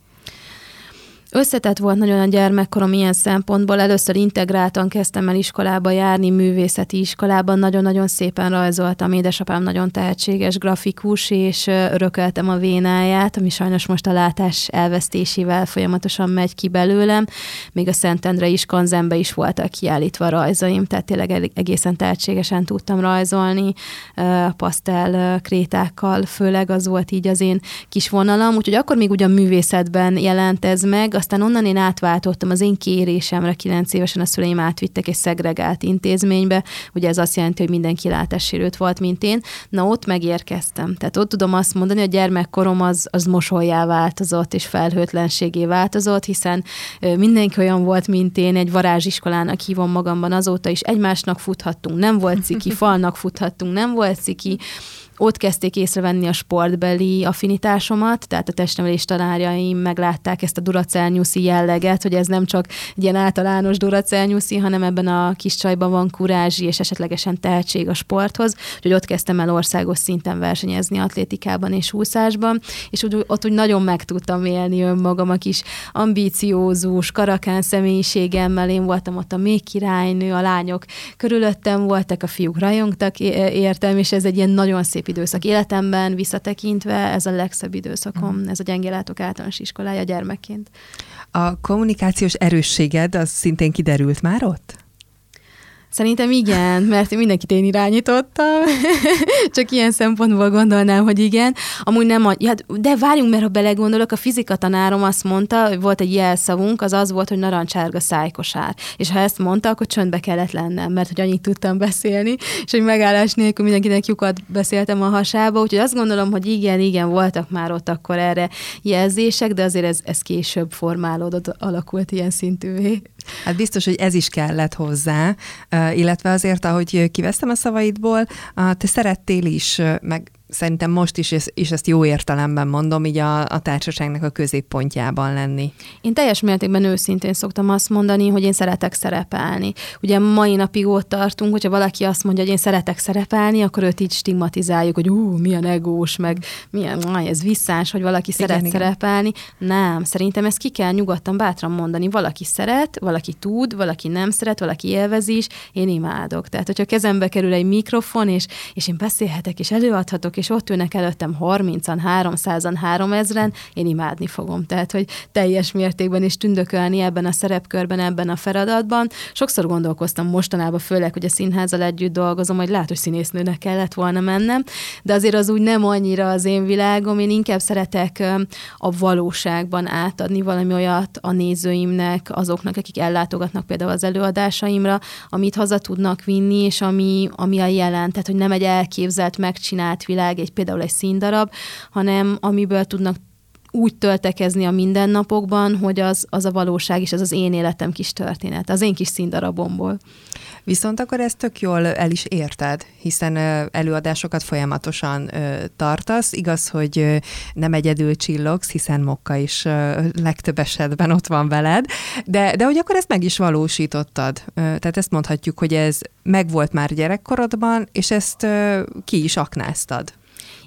[1.30, 3.80] Összetett volt nagyon a gyermekkorom ilyen szempontból.
[3.80, 7.58] Először integráltan kezdtem el iskolába járni, művészeti iskolában.
[7.58, 9.12] Nagyon-nagyon szépen rajzoltam.
[9.12, 16.30] Édesapám nagyon tehetséges grafikus, és örököltem a vénáját, ami sajnos most a látás elvesztésével folyamatosan
[16.30, 17.24] megy ki belőlem.
[17.72, 23.72] Még a Szentendre is, Kanzenbe is voltak kiállítva rajzaim, tehát tényleg egészen tehetségesen tudtam rajzolni,
[24.56, 28.54] pasztel krétákkal, főleg az volt így az én kis vonalam.
[28.56, 33.52] Úgyhogy akkor még ugyan művészetben jelent ez meg, aztán onnan én átváltottam az én kérésemre,
[33.52, 38.76] kilenc évesen a szüleim átvittek egy szegregált intézménybe, ugye ez azt jelenti, hogy mindenki látássérült
[38.76, 39.40] volt, mint én.
[39.68, 40.94] Na ott megérkeztem.
[40.94, 46.24] Tehát ott tudom azt mondani, hogy a gyermekkorom az, az mosolyá változott, és felhőtlenségé változott,
[46.24, 46.64] hiszen
[47.00, 52.44] mindenki olyan volt, mint én, egy varázsiskolának hívom magamban azóta is, egymásnak futhattunk, nem volt
[52.44, 54.58] ciki, falnak futhattunk, nem volt ciki,
[55.16, 62.02] ott kezdték észrevenni a sportbeli affinitásomat, tehát a testnevelés tanárjaim meglátták ezt a duracelnyuszi jelleget,
[62.02, 66.64] hogy ez nem csak egy ilyen általános duracelnyuszi, hanem ebben a kis csajban van kurázsi
[66.64, 72.60] és esetlegesen tehetség a sporthoz, hogy ott kezdtem el országos szinten versenyezni atlétikában és úszásban,
[72.90, 78.84] és úgy, ott úgy nagyon meg tudtam élni önmagam a kis ambíciózus, karakán személyiségemmel, én
[78.84, 80.84] voltam ott a még királynő, a lányok
[81.16, 86.14] körülöttem voltak, a fiúk rajongtak értem, és ez egy ilyen nagyon szép szép időszak életemben,
[86.14, 88.48] visszatekintve ez a legszebb időszakom, mm.
[88.48, 90.70] ez a gyengélátok általános iskolája gyermekként.
[91.30, 94.85] A kommunikációs erősséged az szintén kiderült már ott?
[95.90, 98.62] Szerintem igen, mert mindenkit én irányítottam,
[99.54, 101.54] csak ilyen szempontból gondolnám, hogy igen.
[101.82, 105.80] Amúgy nem, a, ja, de várjunk, mert ha belegondolok, a fizika tanárom azt mondta, hogy
[105.80, 108.74] volt egy jelszavunk, az az volt, hogy narancsárga szájkosár.
[108.96, 112.82] És ha ezt mondta, akkor csöndbe kellett lennem, mert hogy annyit tudtam beszélni, és hogy
[112.82, 117.72] megállás nélkül mindenkinek lyukat beszéltem a hasába, úgyhogy azt gondolom, hogy igen, igen, voltak már
[117.72, 118.48] ott akkor erre
[118.82, 123.02] jelzések, de azért ez, ez később formálódott, alakult ilyen szintűvé.
[123.44, 125.36] Hát biztos, hogy ez is kellett hozzá,
[125.94, 131.86] illetve azért, ahogy kivesztem a szavaidból, te szerettél is, meg szerintem most is, és ezt
[131.86, 135.72] jó értelemben mondom, így a, a társaságnak a középpontjában lenni.
[136.00, 139.72] Én teljes mértékben őszintén szoktam azt mondani, hogy én szeretek szerepelni.
[140.02, 144.00] Ugye mai napig ott tartunk, hogyha valaki azt mondja, hogy én szeretek szerepelni, akkor őt
[144.00, 146.38] így stigmatizáljuk, hogy ú, milyen egós, meg
[146.70, 148.72] milyen, aj, ez visszás, hogy valaki igen, szeret igen.
[148.72, 149.32] szerepelni.
[149.58, 152.08] Nem, szerintem ezt ki kell nyugodtan, bátran mondani.
[152.08, 156.48] Valaki szeret, valaki tud, valaki nem szeret, valaki élvezi is, én imádok.
[156.48, 160.94] Tehát, hogyha kezembe kerül egy mikrofon, és, és én beszélhetek, és előadhatok, és ott ülnek
[160.94, 164.66] előttem 30-an, 300-an, 3000-en, én imádni fogom.
[164.66, 169.08] Tehát, hogy teljes mértékben is tündökölni ebben a szerepkörben, ebben a feladatban.
[169.32, 174.20] Sokszor gondolkoztam mostanában, főleg, hogy a színházal együtt dolgozom, hogy lehet, hogy színésznőnek kellett volna
[174.20, 174.64] mennem,
[175.02, 178.22] de azért az úgy nem annyira az én világom, én inkább szeretek
[178.76, 185.78] a valóságban átadni valami olyat a nézőimnek, azoknak, akik ellátogatnak például az előadásaimra, amit haza
[185.78, 190.38] tudnak vinni, és ami, ami a jelen, tehát hogy nem egy elképzelt, megcsinált világ, világ,
[190.38, 191.50] egy például egy színdarab,
[191.90, 193.16] hanem amiből tudnak
[193.76, 198.12] úgy töltekezni a mindennapokban, hogy az, az a valóság és az az én életem kis
[198.12, 199.98] történet, az én kis színdarabomból.
[200.64, 203.36] Viszont akkor ezt tök jól el is érted, hiszen
[203.70, 205.30] előadásokat folyamatosan
[205.76, 206.32] tartasz.
[206.32, 207.20] Igaz, hogy
[207.54, 209.62] nem egyedül csillogsz, hiszen Mokka is
[210.22, 211.84] legtöbb esetben ott van veled,
[212.24, 214.42] de, de hogy akkor ezt meg is valósítottad.
[214.54, 218.46] Tehát ezt mondhatjuk, hogy ez megvolt már gyerekkorodban, és ezt
[219.04, 220.12] ki is aknáztad.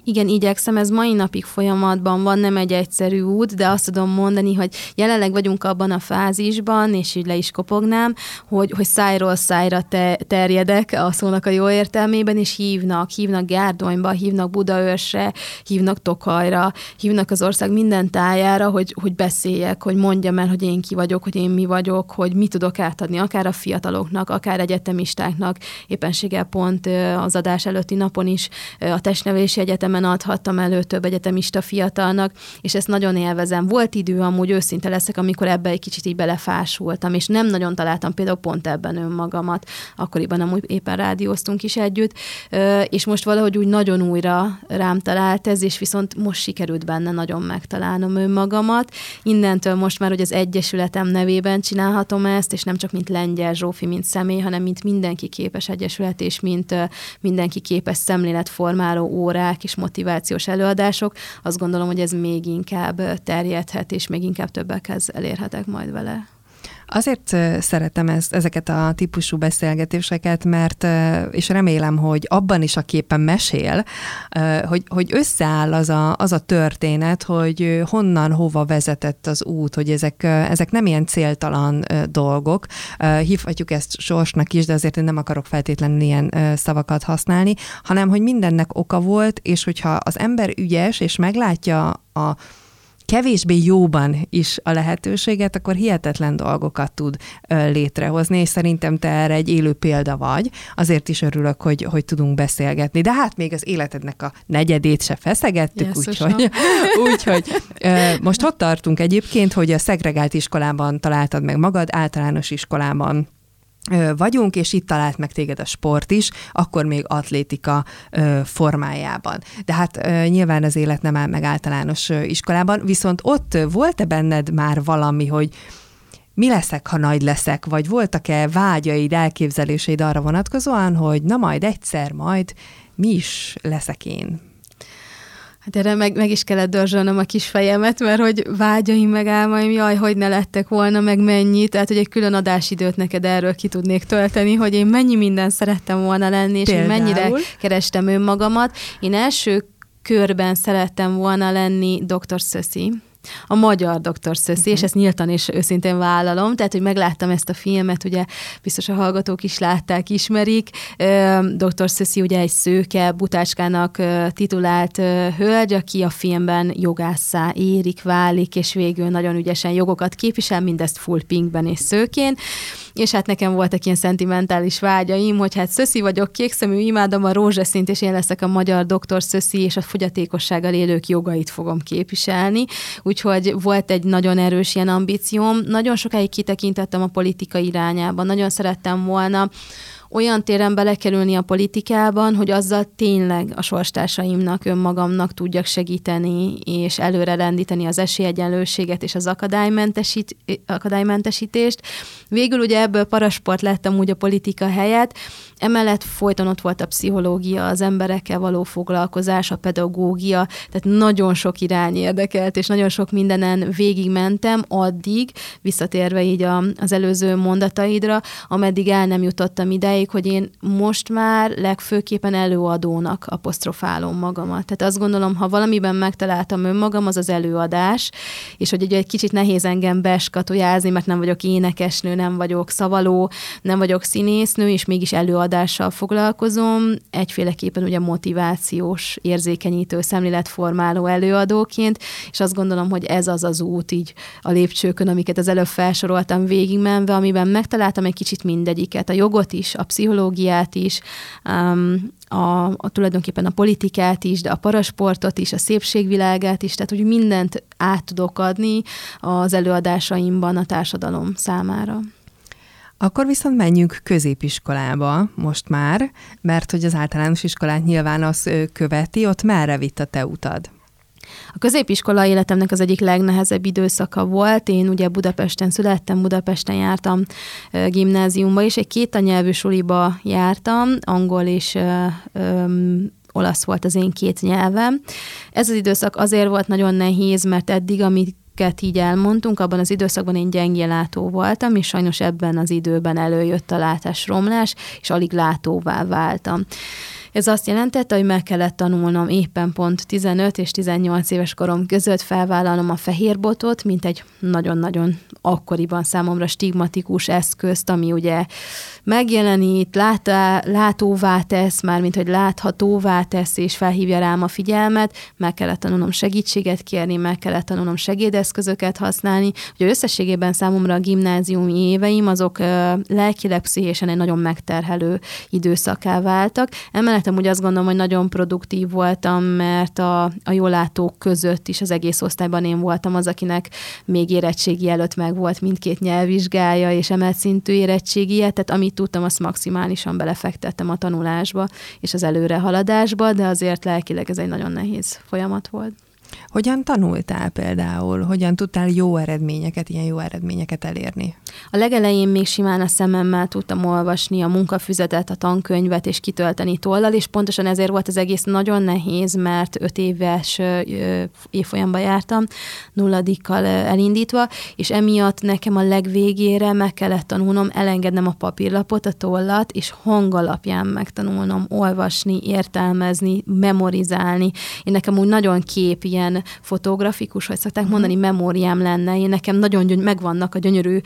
[0.04, 4.54] Igen, igyekszem, ez mai napig folyamatban van, nem egy egyszerű út, de azt tudom mondani,
[4.54, 8.14] hogy jelenleg vagyunk abban a fázisban, és így le is kopognám,
[8.48, 14.10] hogy, hogy szájról szájra te, terjedek a szónak a jó értelmében, és hívnak, hívnak Gárdonyba,
[14.10, 15.32] hívnak Budaörsre,
[15.64, 20.80] hívnak Tokajra, hívnak az ország minden tájára, hogy, hogy beszéljek, hogy mondjam el, hogy én
[20.80, 25.56] ki vagyok, hogy én mi vagyok, hogy mit tudok átadni, akár a fiataloknak, akár egyetemistáknak.
[25.86, 26.88] Éppenséggel pont
[27.18, 28.48] az adás előtti napon is
[28.80, 29.60] a testnevelési
[29.90, 33.66] egyetemen adhattam elő több egyetemista fiatalnak, és ezt nagyon élvezem.
[33.66, 38.14] Volt idő, amúgy őszinte leszek, amikor ebbe egy kicsit így belefásultam, és nem nagyon találtam
[38.14, 39.68] például pont ebben önmagamat.
[39.96, 42.12] Akkoriban amúgy éppen rádióztunk is együtt,
[42.88, 47.42] és most valahogy úgy nagyon újra rám talált ez, és viszont most sikerült benne nagyon
[47.42, 48.94] megtalálnom önmagamat.
[49.22, 53.86] Innentől most már, hogy az Egyesületem nevében csinálhatom ezt, és nem csak mint Lengyel Zsófi,
[53.86, 56.74] mint személy, hanem mint mindenki képes egyesület, és mint
[57.20, 64.06] mindenki képes szemléletformáló órák és motivációs előadások, azt gondolom, hogy ez még inkább terjedhet, és
[64.06, 66.39] még inkább többekhez elérhetek majd vele.
[66.92, 70.86] Azért szeretem ezt, ezeket a típusú beszélgetéseket, mert,
[71.30, 73.84] és remélem, hogy abban is a képen mesél,
[74.64, 79.90] hogy, hogy összeáll az a, az a történet, hogy honnan, hova vezetett az út, hogy
[79.90, 82.66] ezek, ezek nem ilyen céltalan dolgok.
[83.24, 88.20] Hívhatjuk ezt sorsnak is, de azért én nem akarok feltétlenül ilyen szavakat használni, hanem hogy
[88.20, 92.36] mindennek oka volt, és hogyha az ember ügyes, és meglátja a
[93.10, 97.16] kevésbé jóban is a lehetőséget, akkor hihetetlen dolgokat tud
[97.48, 100.50] létrehozni, és szerintem te erre egy élő példa vagy.
[100.74, 103.00] Azért is örülök, hogy, hogy tudunk beszélgetni.
[103.00, 106.50] De hát még az életednek a negyedét se feszegettük, úgyhogy,
[107.10, 107.44] úgyhogy
[108.22, 113.28] most ott tartunk egyébként, hogy a szegregált iskolában találtad meg magad, általános iskolában
[114.16, 117.84] vagyunk, és itt talált meg téged a sport is, akkor még atlétika
[118.44, 119.38] formájában.
[119.64, 124.84] De hát nyilván az élet nem áll meg általános iskolában, viszont ott volt-e benned már
[124.84, 125.54] valami, hogy
[126.34, 132.12] mi leszek, ha nagy leszek, vagy voltak-e vágyaid, elképzeléseid arra vonatkozóan, hogy na majd egyszer,
[132.12, 132.52] majd
[132.94, 134.49] mi is leszek én?
[135.72, 139.70] Hát erre meg, meg is kellett dörzsölnöm a kis fejemet, mert hogy vágyaim meg álmaim,
[139.70, 141.68] jaj, hogy ne lettek volna, meg mennyi.
[141.68, 146.02] Tehát, hogy egy külön adásidőt neked erről ki tudnék tölteni, hogy én mennyi minden szerettem
[146.02, 146.92] volna lenni, és Például?
[146.92, 148.76] én mennyire kerestem önmagamat.
[149.00, 149.64] Én első
[150.02, 152.40] körben szerettem volna lenni dr.
[152.40, 152.92] Szöszi
[153.46, 154.36] a magyar Dr.
[154.36, 154.72] Szöszi, uh-huh.
[154.72, 154.84] és mhm.
[154.84, 158.24] ezt nyíltan és őszintén vállalom, tehát, hogy megláttam ezt a filmet, ugye
[158.62, 160.70] biztos a hallgatók is látták, ismerik.
[161.56, 161.90] Dr.
[161.90, 163.98] Szöszi ugye egy szőke, butácskának
[164.32, 164.96] titulált
[165.36, 171.22] hölgy, aki a filmben jogásszá érik, válik, és végül nagyon ügyesen jogokat képvisel, mindezt full
[171.26, 172.34] pinkben és szőkén
[172.92, 177.88] és hát nekem voltak ilyen szentimentális vágyaim, hogy hát szöszi vagyok, kékszemű, imádom a rózsaszint,
[177.88, 182.64] és én leszek a magyar doktor szöszi, és a fogyatékossággal élők jogait fogom képviselni.
[183.02, 185.58] Úgyhogy volt egy nagyon erős ilyen ambícióm.
[185.66, 189.50] Nagyon sokáig kitekintettem a politika irányába, nagyon szerettem volna
[190.10, 197.34] olyan téren belekerülni a politikában, hogy azzal tényleg a sorstársaimnak, önmagamnak tudjak segíteni, és előre
[197.34, 200.36] lendíteni az esélyegyenlőséget és az akadálymentesít,
[200.66, 201.80] akadálymentesítést.
[202.28, 205.18] Végül ugye ebből parasport lettem úgy a politika helyett,
[205.60, 211.60] Emellett folyton ott volt a pszichológia, az emberekkel való foglalkozás, a pedagógia, tehát nagyon sok
[211.60, 215.30] irány érdekelt, és nagyon sok mindenen végigmentem addig,
[215.62, 221.50] visszatérve így a, az előző mondataidra, ameddig el nem jutottam ideig, hogy én most már
[221.50, 224.64] legfőképpen előadónak apostrofálom magamat.
[224.64, 228.10] Tehát azt gondolom, ha valamiben megtaláltam önmagam, az az előadás,
[228.56, 233.30] és hogy ugye egy kicsit nehéz engem beskatujázni, mert nem vagyok énekesnő, nem vagyok szavaló,
[233.62, 241.98] nem vagyok színésznő, és mégis előadás előadással foglalkozom, egyféleképpen ugye motivációs, érzékenyítő, szemléletformáló előadóként,
[242.30, 246.44] és azt gondolom, hogy ez az az út így a lépcsőkön, amiket az előbb felsoroltam
[246.44, 251.00] végigmenve, amiben megtaláltam egy kicsit mindegyiket, a jogot is, a pszichológiát is,
[251.44, 256.90] um, a, a tulajdonképpen a politikát is, de a parasportot is, a szépségvilágát is, tehát
[256.90, 258.82] hogy mindent át tudok adni
[259.18, 262.00] az előadásaimban a társadalom számára.
[263.02, 269.42] Akkor viszont menjünk középiskolába most már, mert hogy az általános iskolát nyilván az követi, ott
[269.42, 270.70] merre vitt a te utad?
[271.52, 274.68] A középiskola életemnek az egyik legnehezebb időszaka volt.
[274.68, 277.22] Én ugye Budapesten születtem, Budapesten jártam
[277.88, 281.78] gimnáziumba, és egy két anyelvű suliba jártam, angol és
[283.32, 285.00] olasz volt az én két nyelvem.
[285.52, 289.90] Ez az időszak azért volt nagyon nehéz, mert eddig, amit amiket így elmondtunk, abban az
[289.90, 295.32] időszakban én gyengé látó voltam, és sajnos ebben az időben előjött a látásromlás, és alig
[295.32, 296.64] látóvá váltam.
[297.32, 302.20] Ez azt jelentette, hogy meg kellett tanulnom éppen pont 15 és 18 éves korom között
[302.20, 308.44] felvállalnom a fehérbotot, mint egy nagyon-nagyon akkoriban számomra stigmatikus eszközt, ami ugye
[309.04, 315.80] megjelenít, látá, látóvá tesz, mármint hogy láthatóvá tesz, és felhívja rám a figyelmet, meg kellett
[315.80, 319.52] tanulnom segítséget kérni, meg kellett tanulnom segédeszközöket használni.
[319.74, 322.58] Ugye összességében számomra a gimnáziumi éveim azok
[323.08, 326.68] lelkileg, pszichésen egy nagyon megterhelő időszaká váltak.
[326.92, 331.90] Emellett úgy azt gondolom, hogy nagyon produktív voltam, mert a, a jólátók között is az
[331.90, 333.70] egész osztályban én voltam az, akinek
[334.04, 339.38] még érettségi előtt meg volt mindkét nyelvvizsgája, és emelt szintű érettségie, tehát amit tudtam, azt
[339.38, 341.68] maximálisan belefektettem a tanulásba
[342.00, 345.92] és az előrehaladásba, de azért lelkileg ez egy nagyon nehéz folyamat volt.
[346.46, 348.22] Hogyan tanultál például?
[348.22, 351.34] Hogyan tudtál jó eredményeket, ilyen jó eredményeket elérni?
[351.70, 357.12] A legelején még simán a szememmel tudtam olvasni a munkafüzetet, a tankönyvet és kitölteni tollal,
[357.12, 360.60] és pontosan ezért volt az egész nagyon nehéz, mert öt éves
[361.50, 362.44] évfolyamba jártam,
[362.92, 369.72] nulladikkal elindítva, és emiatt nekem a legvégére meg kellett tanulnom elengednem a papírlapot, a tollat,
[369.72, 374.50] és hangalapján megtanulnom olvasni, értelmezni, memorizálni.
[374.82, 376.19] Én nekem úgy nagyon kép ilyen
[376.60, 378.00] fotografikus, vagy szokták uh-huh.
[378.00, 379.18] mondani, memóriám lenne.
[379.18, 381.00] Én nekem nagyon gyöny- megvannak a gyönyörű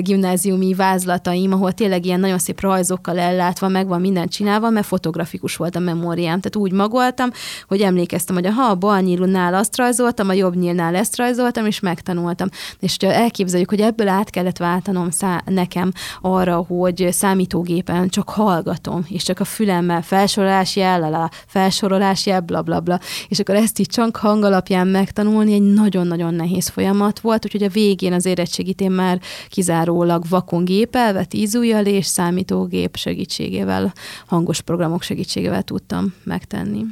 [0.00, 5.76] gimnáziumi vázlataim, ahol tényleg ilyen nagyon szép rajzokkal ellátva, megvan mindent csinálva, mert fotografikus volt
[5.76, 6.40] a memóriám.
[6.40, 7.30] Tehát úgy magoltam,
[7.68, 11.80] hogy emlékeztem, hogy ha a bal nyílnál azt rajzoltam, a jobb nyílnál ezt rajzoltam, és
[11.80, 12.48] megtanultam.
[12.80, 19.04] És ha elképzeljük, hogy ebből át kellett váltanom szá- nekem arra, hogy számítógépen csak hallgatom,
[19.08, 23.00] és csak a fülemmel felsorolás jellel, a felsorolás jel, bla, bla, bla.
[23.28, 27.68] És akkor ezt így csak hang alapján megtanulni egy nagyon-nagyon nehéz folyamat volt, úgyhogy a
[27.68, 33.92] végén az érettségit én már kizárólag vakon gépelve, tízújjal és számítógép segítségével,
[34.26, 36.82] hangos programok segítségével tudtam megtenni.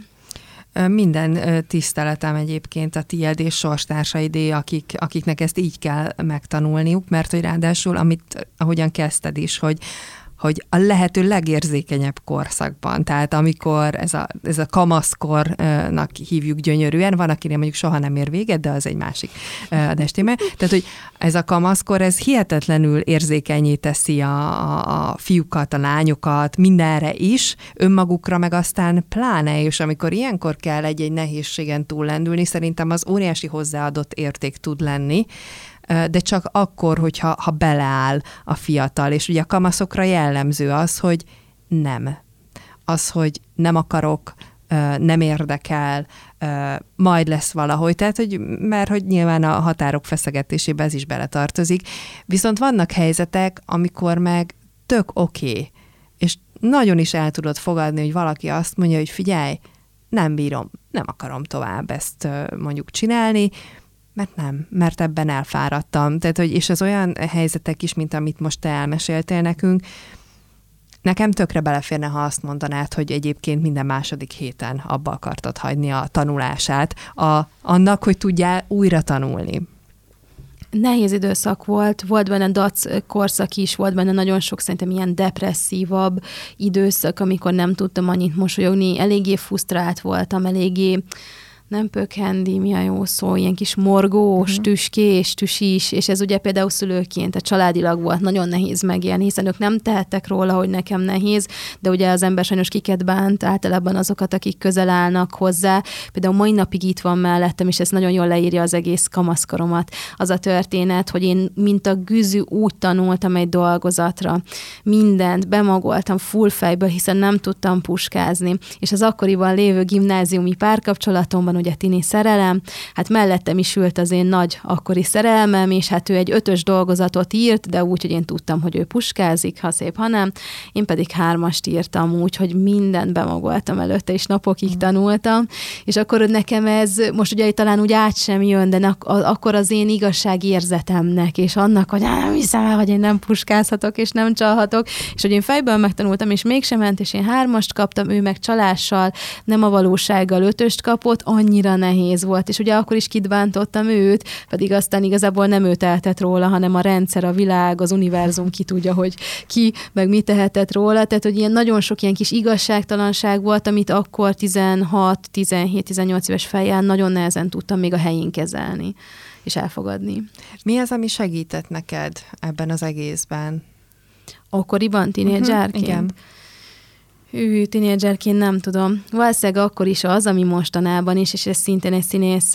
[0.89, 7.41] Minden tiszteletem egyébként a tiéd és sorstársaidé, akik, akiknek ezt így kell megtanulniuk, mert hogy
[7.41, 9.79] ráadásul, amit ahogyan kezdted is, hogy
[10.39, 17.31] hogy a lehető legérzékenyebb korszakban, tehát amikor ez a, ez a kamaszkornak hívjuk gyönyörűen, van,
[17.31, 19.31] akinek mondjuk soha nem ér véget, de az egy másik
[19.71, 20.35] adástéme.
[20.35, 20.85] Tehát, hogy
[21.19, 28.39] ez a kamaszkor, ez hihetetlenül érzékenyé teszi a, a fiúkat, a lányokat, mindenre is, önmagukra
[28.39, 34.57] meg aztán pláne, és amikor ilyenkor kell egy-egy nehézségen túllendülni, szerintem az óriási hozzáadott érték
[34.57, 35.27] tud lenni,
[35.89, 39.13] de csak akkor, hogyha ha beleáll a fiatal.
[39.13, 41.25] És ugye a kamaszokra jellemző az, hogy
[41.69, 42.17] nem.
[42.85, 44.35] Az, hogy nem akarok,
[44.99, 46.07] nem érdekel,
[46.97, 51.89] majd lesz valahogy, tehát, hogy, mert hogy nyilván a határok feszegetésébe ez is beletartozik.
[52.25, 54.55] Viszont vannak helyzetek, amikor meg
[54.87, 55.71] tök oké, okay,
[56.19, 59.59] és nagyon is el tudod fogadni, hogy valaki azt mondja, hogy figyelj,
[60.09, 62.29] nem bírom, nem akarom tovább ezt
[62.59, 63.51] mondjuk csinálni,
[64.19, 66.19] mert nem, mert ebben elfáradtam.
[66.19, 69.83] Tehát, hogy, és az olyan helyzetek is, mint amit most te elmeséltél nekünk,
[71.03, 76.09] Nekem tökre beleférne, ha azt mondanád, hogy egyébként minden második héten abba akartad hagyni a
[76.11, 79.69] tanulását, a, annak, hogy tudjál újra tanulni.
[80.71, 86.23] Nehéz időszak volt, volt benne dac korszak is, volt benne nagyon sok szerintem ilyen depresszívabb
[86.57, 91.03] időszak, amikor nem tudtam annyit mosolyogni, eléggé frusztrált voltam, eléggé
[91.69, 94.65] nem pökhendi, mi a jó szó, ilyen kis morgós, uh-huh.
[94.65, 99.59] tüskés, tüsis, és ez ugye például szülőként, a családilag volt nagyon nehéz megélni, hiszen ők
[99.59, 101.47] nem tehettek róla, hogy nekem nehéz,
[101.81, 105.83] de ugye az ember sajnos kiket bánt, általában azokat, akik közel állnak hozzá.
[106.13, 109.91] Például mai napig itt van mellettem, és ez nagyon jól leírja az egész kamaszkoromat.
[110.17, 114.43] Az a történet, hogy én mint a güzű úgy tanultam egy dolgozatra,
[114.83, 121.75] mindent bemagoltam full fejből, hiszen nem tudtam puskázni, és az akkoriban lévő gimnáziumi párkapcsolatomban ugye
[121.75, 122.61] tini szerelem,
[122.95, 127.33] hát mellettem is ült az én nagy akkori szerelmem, és hát ő egy ötös dolgozatot
[127.33, 130.33] írt, de úgy, hogy én tudtam, hogy ő puskázik, ha szép, ha nem.
[130.73, 134.79] Én pedig hármast írtam úgy, hogy mindent bemagoltam előtte, és napokig mm.
[134.79, 135.47] tanultam,
[135.85, 139.89] és akkor nekem ez, most ugye talán úgy át sem jön, de akkor az én
[139.89, 145.23] igazságérzetemnek, és annak, hogy nem hiszem el, hogy én nem puskázhatok, és nem csalhatok, és
[145.23, 149.13] hogy én fejből megtanultam, és mégsem ment, és én hármast kaptam, ő meg csalással,
[149.45, 154.25] nem a valósággal ötöst kapott, annyi annyira nehéz volt, és ugye akkor is kidbántottam őt,
[154.49, 158.65] pedig aztán igazából nem ő tehetett róla, hanem a rendszer, a világ, az univerzum ki
[158.65, 159.15] tudja, hogy
[159.47, 163.91] ki, meg mi tehetett róla, tehát hogy ilyen nagyon sok ilyen kis igazságtalanság volt, amit
[163.91, 168.95] akkor 16, 17, 18 éves fejjel nagyon nehezen tudtam még a helyén kezelni
[169.43, 170.23] és elfogadni.
[170.65, 173.63] Mi az, ami segített neked ebben az egészben?
[174.51, 175.75] Akkoriban, tínédzsárként?
[175.75, 176.11] Uh-huh, igen
[177.31, 179.05] Hű, tinédzserként nem tudom.
[179.11, 182.55] Valószínűleg akkor is az, ami mostanában is, és ez szintén egy színész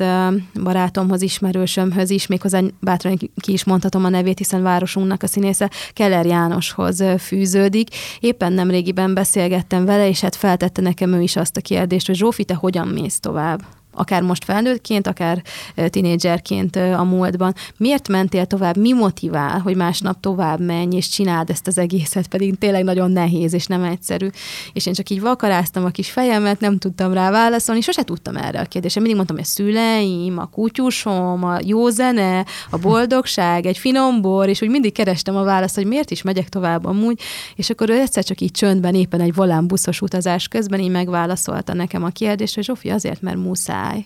[0.63, 6.25] barátomhoz, ismerősömhöz is, méghozzá bátran ki is mondhatom a nevét, hiszen városunknak a színésze Keller
[6.25, 7.89] Jánoshoz fűződik.
[8.19, 12.15] Éppen nem régiben beszélgettem vele, és hát feltette nekem ő is azt a kérdést, hogy
[12.15, 13.61] Zsófi, te hogyan mész tovább?
[13.93, 15.41] Akár most felnőttként, akár
[15.87, 17.53] tinédzserként a múltban.
[17.77, 18.77] Miért mentél tovább?
[18.77, 23.53] Mi motivál, hogy másnap tovább menj és csináld ezt az egészet, pedig tényleg nagyon nehéz
[23.53, 24.27] és nem egyszerű.
[24.73, 28.59] És én csak így vakaráztam a kis fejemet, nem tudtam rá válaszolni, sose tudtam erre
[28.59, 28.99] a kérdésre.
[28.99, 34.49] Mindig mondtam, hogy a szüleim, a kutyusom, a jó zene, a boldogság, egy finom bor,
[34.49, 37.19] és úgy mindig kerestem a választ, hogy miért is megyek tovább amúgy,
[37.55, 42.03] és akkor ő egyszer csak így csöndben, éppen egy volánbuszos utazás közben így megválaszolta nekem
[42.03, 44.05] a kérdést, hogy Zsófi azért, mert muszáj muszáj.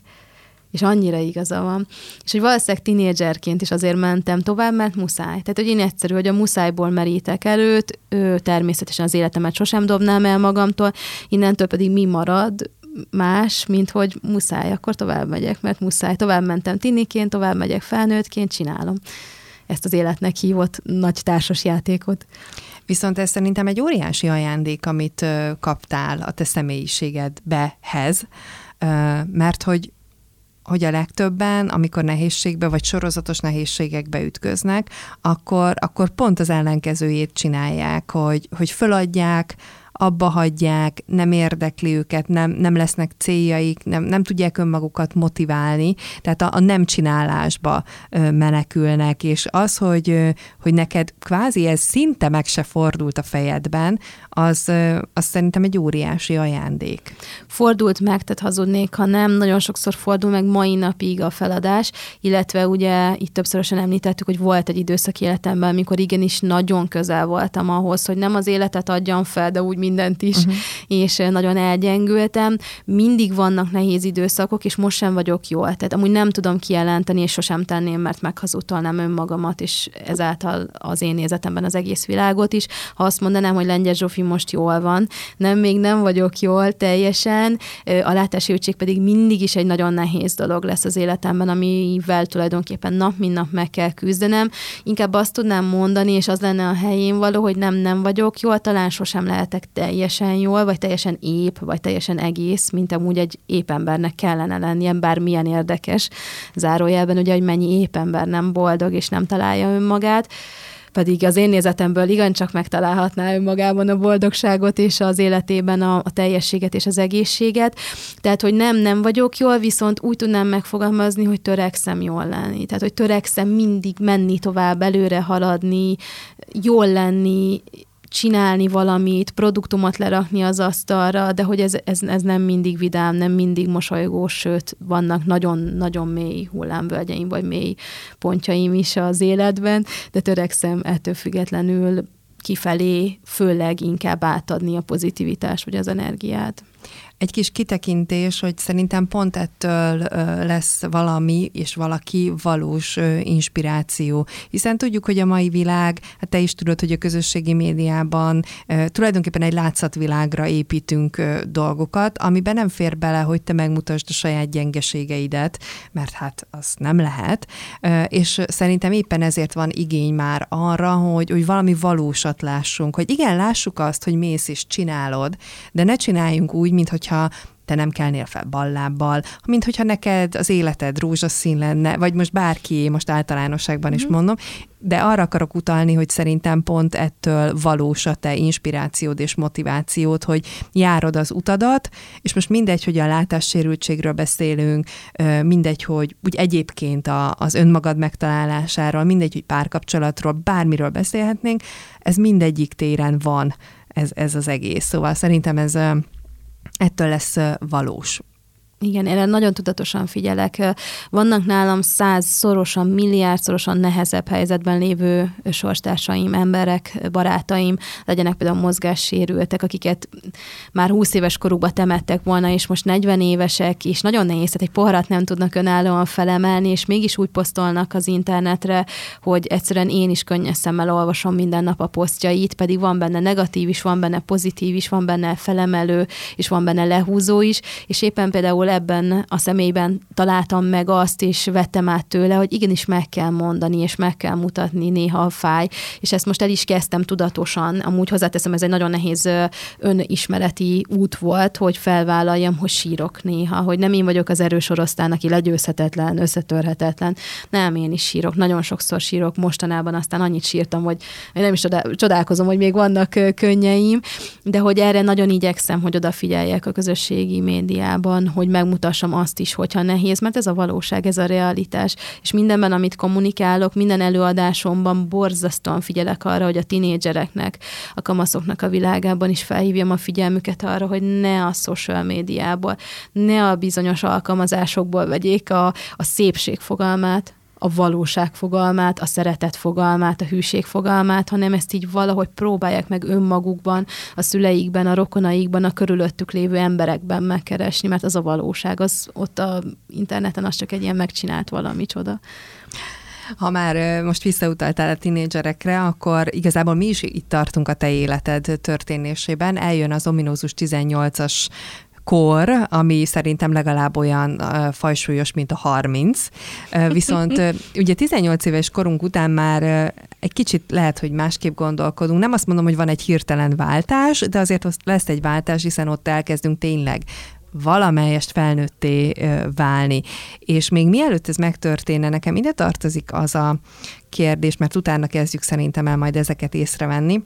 [0.72, 1.88] És annyira igaza van.
[2.24, 5.26] És hogy valószínűleg tinédzserként is azért mentem tovább, mert muszáj.
[5.28, 10.26] Tehát, hogy én egyszerű, hogy a muszájból merítek előtt, ő, természetesen az életemet sosem dobnám
[10.26, 10.92] el magamtól,
[11.30, 12.70] innentől pedig mi marad,
[13.12, 16.16] más, mint hogy muszáj, akkor tovább megyek, mert muszáj.
[16.16, 18.96] Tovább mentem tiniként, tovább megyek felnőttként, csinálom
[19.68, 22.26] ezt az életnek hívott nagy társas játékot.
[22.86, 25.26] Viszont ez szerintem egy óriási ajándék, amit
[25.60, 28.28] kaptál a te személyiségedbehez,
[29.32, 29.92] mert hogy
[30.68, 34.90] hogy a legtöbben, amikor nehézségbe vagy sorozatos nehézségekbe ütköznek,
[35.22, 39.56] akkor, akkor pont az ellenkezőjét csinálják, hogy, hogy föladják,
[39.98, 46.42] abba hagyják, nem érdekli őket, nem, nem lesznek céljaik, nem, nem tudják önmagukat motiválni, tehát
[46.42, 47.84] a, a nem csinálásba
[48.32, 54.72] menekülnek, és az, hogy, hogy neked kvázi ez szinte meg se fordult a fejedben, az,
[55.14, 57.16] az szerintem egy óriási ajándék.
[57.48, 61.92] Fordult meg, tehát hazudnék, ha nem, nagyon sokszor fordul meg mai napig a feladás,
[62.22, 67.70] illetve ugye itt többszörösen említettük, hogy volt egy időszak életemben, amikor igenis nagyon közel voltam
[67.70, 70.54] ahhoz, hogy nem az életet adjam fel, de úgy mindent is, uh-huh.
[70.88, 72.58] és nagyon elgyengültem.
[72.86, 75.76] Mindig vannak nehéz időszakok, és most sem vagyok jól.
[75.76, 81.16] Tehát amúgy nem tudom kijelenteni, és sosem tenném, mert meghazudtolnám önmagamat, és ezáltal az én
[81.16, 82.68] nézetemben az egész világot is.
[82.96, 85.08] Ha azt mondanám, hogy Lengyel Zsófi most jól van,
[85.38, 87.60] nem, még nem vagyok jól teljesen,
[88.04, 93.14] a látási pedig mindig is egy nagyon nehéz dolog lesz az életemben, amivel tulajdonképpen nap,
[93.18, 94.50] mint nap meg kell küzdenem.
[94.84, 98.60] Inkább azt tudnám mondani, és az lenne a helyén való, hogy nem, nem vagyok jól,
[98.60, 103.72] talán sosem lehetek teljesen jól, vagy teljesen ép, vagy teljesen egész, mint amúgy egy ép
[103.72, 106.10] embernek kellene lennie, bármilyen érdekes.
[106.56, 110.30] Zárójelben ugye, hogy mennyi ép ember nem boldog, és nem találja önmagát
[110.92, 116.74] pedig az én nézetemből igencsak megtalálhatná önmagában a boldogságot és az életében a, a teljességet
[116.74, 117.76] és az egészséget.
[118.22, 122.66] Tehát, hogy nem, nem vagyok jól, viszont úgy tudnám megfogalmazni, hogy törekszem jól lenni.
[122.66, 125.96] Tehát, hogy törekszem mindig menni tovább, előre haladni,
[126.62, 127.62] jól lenni,
[128.08, 133.32] csinálni valamit, produktumot lerakni az asztalra, de hogy ez, ez, ez nem mindig vidám, nem
[133.32, 137.76] mindig mosolygós, sőt, vannak nagyon-nagyon mély hullámvölgyeim, vagy mély
[138.20, 142.04] pontjaim is az életben, de törekszem ettől függetlenül
[142.40, 146.64] kifelé, főleg inkább átadni a pozitivitást, vagy az energiát.
[147.18, 149.98] Egy kis kitekintés, hogy szerintem pont ettől
[150.46, 154.28] lesz valami és valaki valós inspiráció.
[154.50, 158.44] Hiszen tudjuk, hogy a mai világ, hát te is tudod, hogy a közösségi médiában
[158.86, 165.64] tulajdonképpen egy látszatvilágra építünk dolgokat, amiben nem fér bele, hogy te megmutasd a saját gyengeségeidet,
[165.92, 167.48] mert hát az nem lehet.
[168.08, 173.36] És szerintem éppen ezért van igény már arra, hogy, hogy valami valósat lássunk, hogy igen,
[173.36, 175.36] lássuk azt, hogy mész és csinálod,
[175.72, 177.30] de ne csináljunk úgy, mintha hogyha
[177.66, 182.90] te nem kelnél fel ballábbal, mint hogyha neked az életed rózsaszín lenne, vagy most bárki,
[182.90, 184.14] most általánosságban is mhm.
[184.14, 184.36] mondom,
[184.80, 190.46] de arra akarok utalni, hogy szerintem pont ettől valós a te inspirációd és motivációd, hogy
[190.72, 191.90] járod az utadat,
[192.22, 194.88] és most mindegy, hogy a látássérültségről beszélünk,
[195.44, 201.62] mindegy, hogy úgy egyébként a, az önmagad megtalálásáról, mindegy, hogy párkapcsolatról, bármiről beszélhetnénk,
[202.00, 203.54] ez mindegyik téren van
[203.88, 204.86] ez, ez az egész.
[204.86, 205.76] Szóval szerintem ez
[206.78, 208.22] ettől lesz valós.
[208.80, 210.76] Igen, erre nagyon tudatosan figyelek.
[211.10, 220.10] Vannak nálam százszorosan, milliárdszorosan nehezebb helyzetben lévő sorstársaim, emberek, barátaim, legyenek például mozgássérültek, akiket
[220.72, 224.70] már 20 éves korukba temettek volna, és most 40 évesek, és nagyon nehéz, tehát egy
[224.70, 228.86] poharat nem tudnak önállóan felemelni, és mégis úgy posztolnak az internetre,
[229.22, 233.70] hogy egyszerűen én is könnyes szemmel olvasom minden nap a posztjait, pedig van benne negatív
[233.70, 238.32] is, van benne pozitív is, van benne felemelő, és van benne lehúzó is, és éppen
[238.32, 243.10] például igazából ebben a személyben találtam meg azt, és vettem át tőle, hogy igenis meg
[243.10, 245.68] kell mondani, és meg kell mutatni néha fáj,
[246.00, 247.80] és ezt most el is kezdtem tudatosan.
[247.80, 249.30] Amúgy hozzáteszem, ez egy nagyon nehéz
[249.80, 255.12] önismereti út volt, hogy felvállaljam, hogy sírok néha, hogy nem én vagyok az erős orosztán,
[255.12, 257.16] aki legyőzhetetlen, összetörhetetlen.
[257.50, 260.98] Nem, én is sírok, nagyon sokszor sírok mostanában, aztán annyit sírtam, hogy
[261.34, 261.66] én nem is
[261.96, 264.00] csodálkozom, hogy még vannak könnyeim,
[264.44, 269.82] de hogy erre nagyon igyekszem, hogy odafigyeljek a közösségi médiában, hogy megmutassam azt is, hogyha
[269.82, 271.96] nehéz, mert ez a valóság, ez a realitás.
[272.22, 277.58] És mindenben, amit kommunikálok, minden előadásomban borzasztóan figyelek arra, hogy a tinédzsereknek,
[277.94, 282.78] a kamaszoknak a világában is felhívjam a figyelmüket arra, hogy ne a social médiából,
[283.12, 290.22] ne a bizonyos alkalmazásokból vegyék a, a szépség fogalmát, a valóság fogalmát, a szeretet fogalmát,
[290.22, 293.86] a hűség fogalmát, hanem ezt így valahogy próbálják meg önmagukban,
[294.16, 299.40] a szüleikben, a rokonaikban, a körülöttük lévő emberekben megkeresni, mert az a valóság, az ott
[299.40, 302.20] a interneten az csak egy ilyen megcsinált valami csoda.
[303.38, 308.60] Ha már most visszautaltál a tinédzserekre, akkor igazából mi is itt tartunk a te életed
[308.62, 309.58] történésében.
[309.58, 311.48] Eljön az ominózus 18-as
[312.08, 314.42] kor, ami szerintem legalább olyan
[314.72, 316.28] fajsúlyos, mint a 30.
[316.72, 317.42] Uh, viszont
[317.76, 322.20] ugye 18 éves korunk után már egy kicsit lehet, hogy másképp gondolkodunk.
[322.20, 326.08] Nem azt mondom, hogy van egy hirtelen váltás, de azért lesz egy váltás, hiszen ott
[326.08, 327.02] elkezdünk tényleg
[327.52, 329.12] valamelyest felnőtté
[329.56, 330.02] válni.
[330.40, 333.60] És még mielőtt ez megtörténne, nekem ide tartozik az a
[334.10, 337.24] kérdés, mert utána kezdjük szerintem el majd ezeket észrevenni,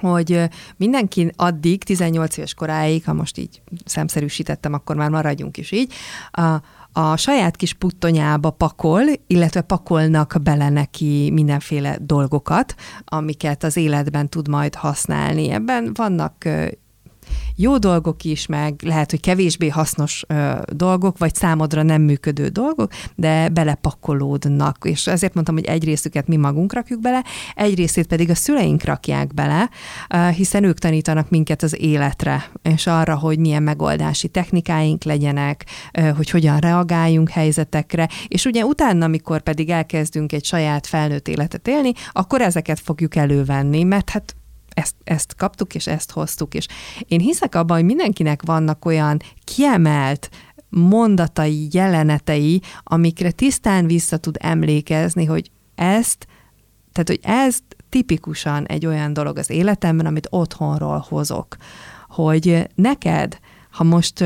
[0.00, 5.92] hogy mindenki addig, 18 éves koráig, ha most így szemszerűsítettem, akkor már maradjunk is így,
[6.30, 6.62] a,
[6.92, 12.74] a saját kis puttonyába pakol, illetve pakolnak bele neki mindenféle dolgokat,
[13.04, 15.50] amiket az életben tud majd használni.
[15.50, 16.48] Ebben vannak
[17.56, 22.92] jó dolgok is, meg lehet, hogy kevésbé hasznos ö, dolgok, vagy számodra nem működő dolgok,
[23.14, 24.78] de belepakolódnak.
[24.82, 28.84] És ezért mondtam, hogy egy részüket mi magunk rakjuk bele, egy részét pedig a szüleink
[28.84, 29.70] rakják bele,
[30.14, 36.00] ö, hiszen ők tanítanak minket az életre, és arra, hogy milyen megoldási technikáink legyenek, ö,
[36.00, 41.92] hogy hogyan reagáljunk helyzetekre, és ugye utána, amikor pedig elkezdünk egy saját felnőtt életet élni,
[42.12, 44.34] akkor ezeket fogjuk elővenni, mert hát
[44.74, 46.54] ezt, ezt kaptuk, és ezt hoztuk.
[46.54, 46.66] És
[47.08, 50.28] én hiszek abban, hogy mindenkinek vannak olyan kiemelt
[50.68, 56.26] mondatai, jelenetei, amikre tisztán vissza tud emlékezni, hogy ezt,
[56.92, 57.58] tehát hogy ez
[57.88, 61.56] tipikusan egy olyan dolog az életemben, amit otthonról hozok.
[62.08, 63.38] Hogy neked,
[63.70, 64.24] ha most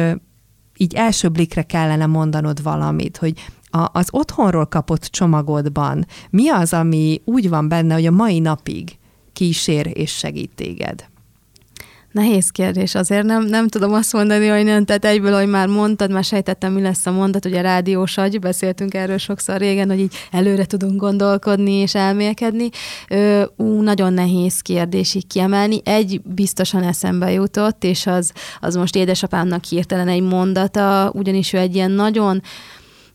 [0.76, 3.34] így első blikre kellene mondanod valamit, hogy
[3.70, 8.98] a, az otthonról kapott csomagodban mi az, ami úgy van benne, hogy a mai napig
[9.38, 11.04] kísér és segít téged?
[12.12, 16.10] Nehéz kérdés, azért nem, nem tudom azt mondani, hogy nem, tehát egyből, hogy már mondtad,
[16.10, 20.14] már sejtettem, mi lesz a mondat, ugye rádiós agy, beszéltünk erről sokszor régen, hogy így
[20.30, 22.68] előre tudunk gondolkodni és elmélkedni.
[23.08, 25.80] Ö, ú, nagyon nehéz kérdés így kiemelni.
[25.84, 31.74] Egy biztosan eszembe jutott, és az, az most édesapámnak hirtelen egy mondata, ugyanis ő egy
[31.74, 32.42] ilyen nagyon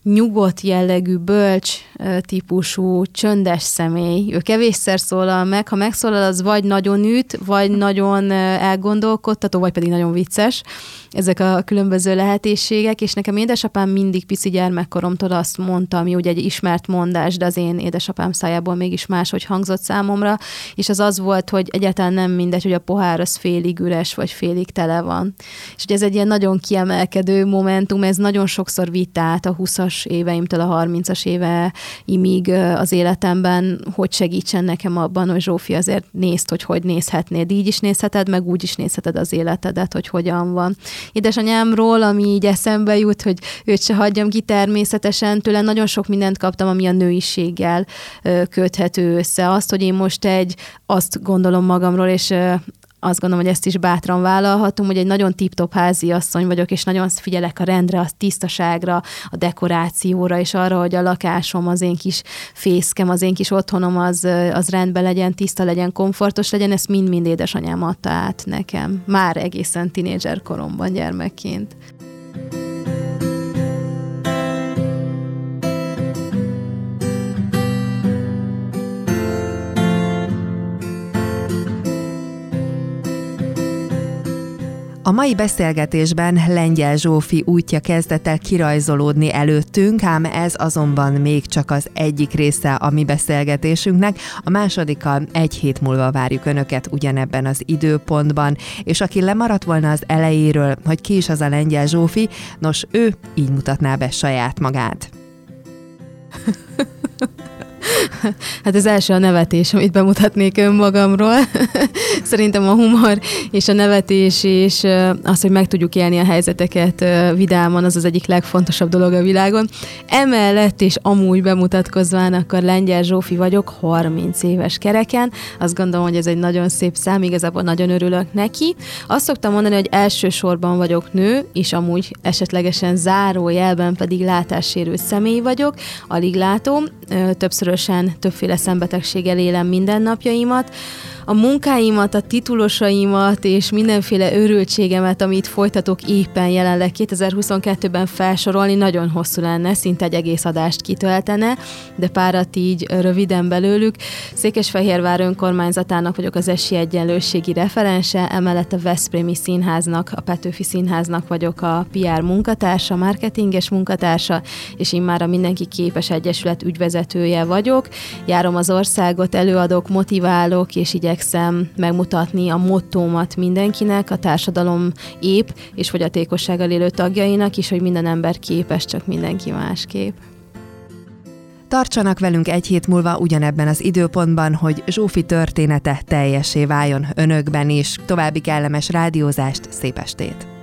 [0.04, 1.72] nyugodt jellegű, bölcs
[2.20, 4.34] típusú, csöndes személy.
[4.34, 9.88] Ő kevésszer szólal meg, ha megszólal, az vagy nagyon üt, vagy nagyon elgondolkodtató, vagy pedig
[9.88, 10.62] nagyon vicces.
[11.10, 16.44] Ezek a különböző lehetőségek, és nekem édesapám mindig pici gyermekkoromtól azt mondta, ami ugye egy
[16.44, 20.36] ismert mondás, de az én édesapám szájából mégis máshogy hangzott számomra,
[20.74, 24.30] és az az volt, hogy egyáltalán nem mindegy, hogy a pohár az félig üres, vagy
[24.30, 25.34] félig tele van.
[25.76, 30.60] És ugye ez egy ilyen nagyon kiemelkedő momentum, ez nagyon sokszor vitát a 20-as éveimtől
[30.60, 31.72] a 30-as éve
[32.04, 37.50] imig az életemben, hogy segítsen nekem abban, hogy Zsófi azért nézd, hogy hogy nézhetnéd.
[37.50, 40.76] Így is nézheted, meg úgy is nézheted az életedet, hogy hogyan van.
[41.12, 46.38] Édesanyámról, ami így eszembe jut, hogy őt se hagyjam ki természetesen, tőle nagyon sok mindent
[46.38, 47.86] kaptam, ami a nőiséggel
[48.50, 49.50] köthető össze.
[49.50, 52.34] Azt, hogy én most egy, azt gondolom magamról, és
[53.04, 56.84] azt gondolom, hogy ezt is bátran vállalhatom, hogy egy nagyon tip-top házi asszony vagyok, és
[56.84, 61.96] nagyon figyelek a rendre, a tisztaságra, a dekorációra, és arra, hogy a lakásom, az én
[61.96, 62.22] kis
[62.54, 67.26] fészkem, az én kis otthonom az, az rendben legyen, tiszta legyen, komfortos legyen, ezt mind-mind
[67.26, 71.76] édesanyám adta át nekem, már egészen tinédzser koromban gyermekként.
[85.06, 91.70] A mai beszélgetésben Lengyel Zsófi útja kezdett el kirajzolódni előttünk, ám ez azonban még csak
[91.70, 94.18] az egyik része a mi beszélgetésünknek.
[94.44, 100.02] A másodikkal egy hét múlva várjuk Önöket ugyanebben az időpontban, és aki lemaradt volna az
[100.06, 102.28] elejéről, hogy ki is az a Lengyel Zsófi,
[102.58, 105.10] nos ő így mutatná be saját magát.
[108.64, 111.36] Hát az első a nevetés, amit bemutatnék önmagamról.
[112.22, 113.18] Szerintem a humor
[113.50, 114.86] és a nevetés és
[115.22, 119.68] az, hogy meg tudjuk élni a helyzeteket vidáman, az az egyik legfontosabb dolog a világon.
[120.08, 125.32] Emellett és amúgy bemutatkozván, akkor Lengyel Zsófi vagyok, 30 éves kereken.
[125.60, 128.74] Azt gondolom, hogy ez egy nagyon szép szám, igazából nagyon örülök neki.
[129.06, 135.74] Azt szoktam mondani, hogy elsősorban vagyok nő, és amúgy esetlegesen zárójelben pedig látássérült személy vagyok,
[136.08, 136.84] alig látom,
[137.38, 140.74] többszörösen többféle szembetegséggel élem mindennapjaimat
[141.24, 149.40] a munkáimat, a titulosaimat és mindenféle örültségemet, amit folytatok éppen jelenleg 2022-ben felsorolni, nagyon hosszú
[149.42, 151.56] lenne, szinte egy egész adást kitöltene,
[151.96, 153.94] de párat így röviden belőlük.
[154.34, 161.86] Székesfehérvár önkormányzatának vagyok az esélyegyenlőségi referense, emellett a Veszprémi Színháznak, a Petőfi Színháznak vagyok a
[161.92, 164.42] PR munkatársa, marketinges munkatársa,
[164.76, 167.88] és én a Mindenki Képes Egyesület ügyvezetője vagyok.
[168.26, 175.48] Járom az országot, előadok, motiválok, és így igyekszem megmutatni a mottómat mindenkinek, a társadalom épp
[175.74, 180.16] és fogyatékossággal élő tagjainak is, hogy minden ember képes, csak mindenki másképp.
[181.68, 187.96] Tartsanak velünk egy hét múlva ugyanebben az időpontban, hogy Zsófi története teljesé váljon önökben is.
[188.06, 190.53] További kellemes rádiózást, szép estét!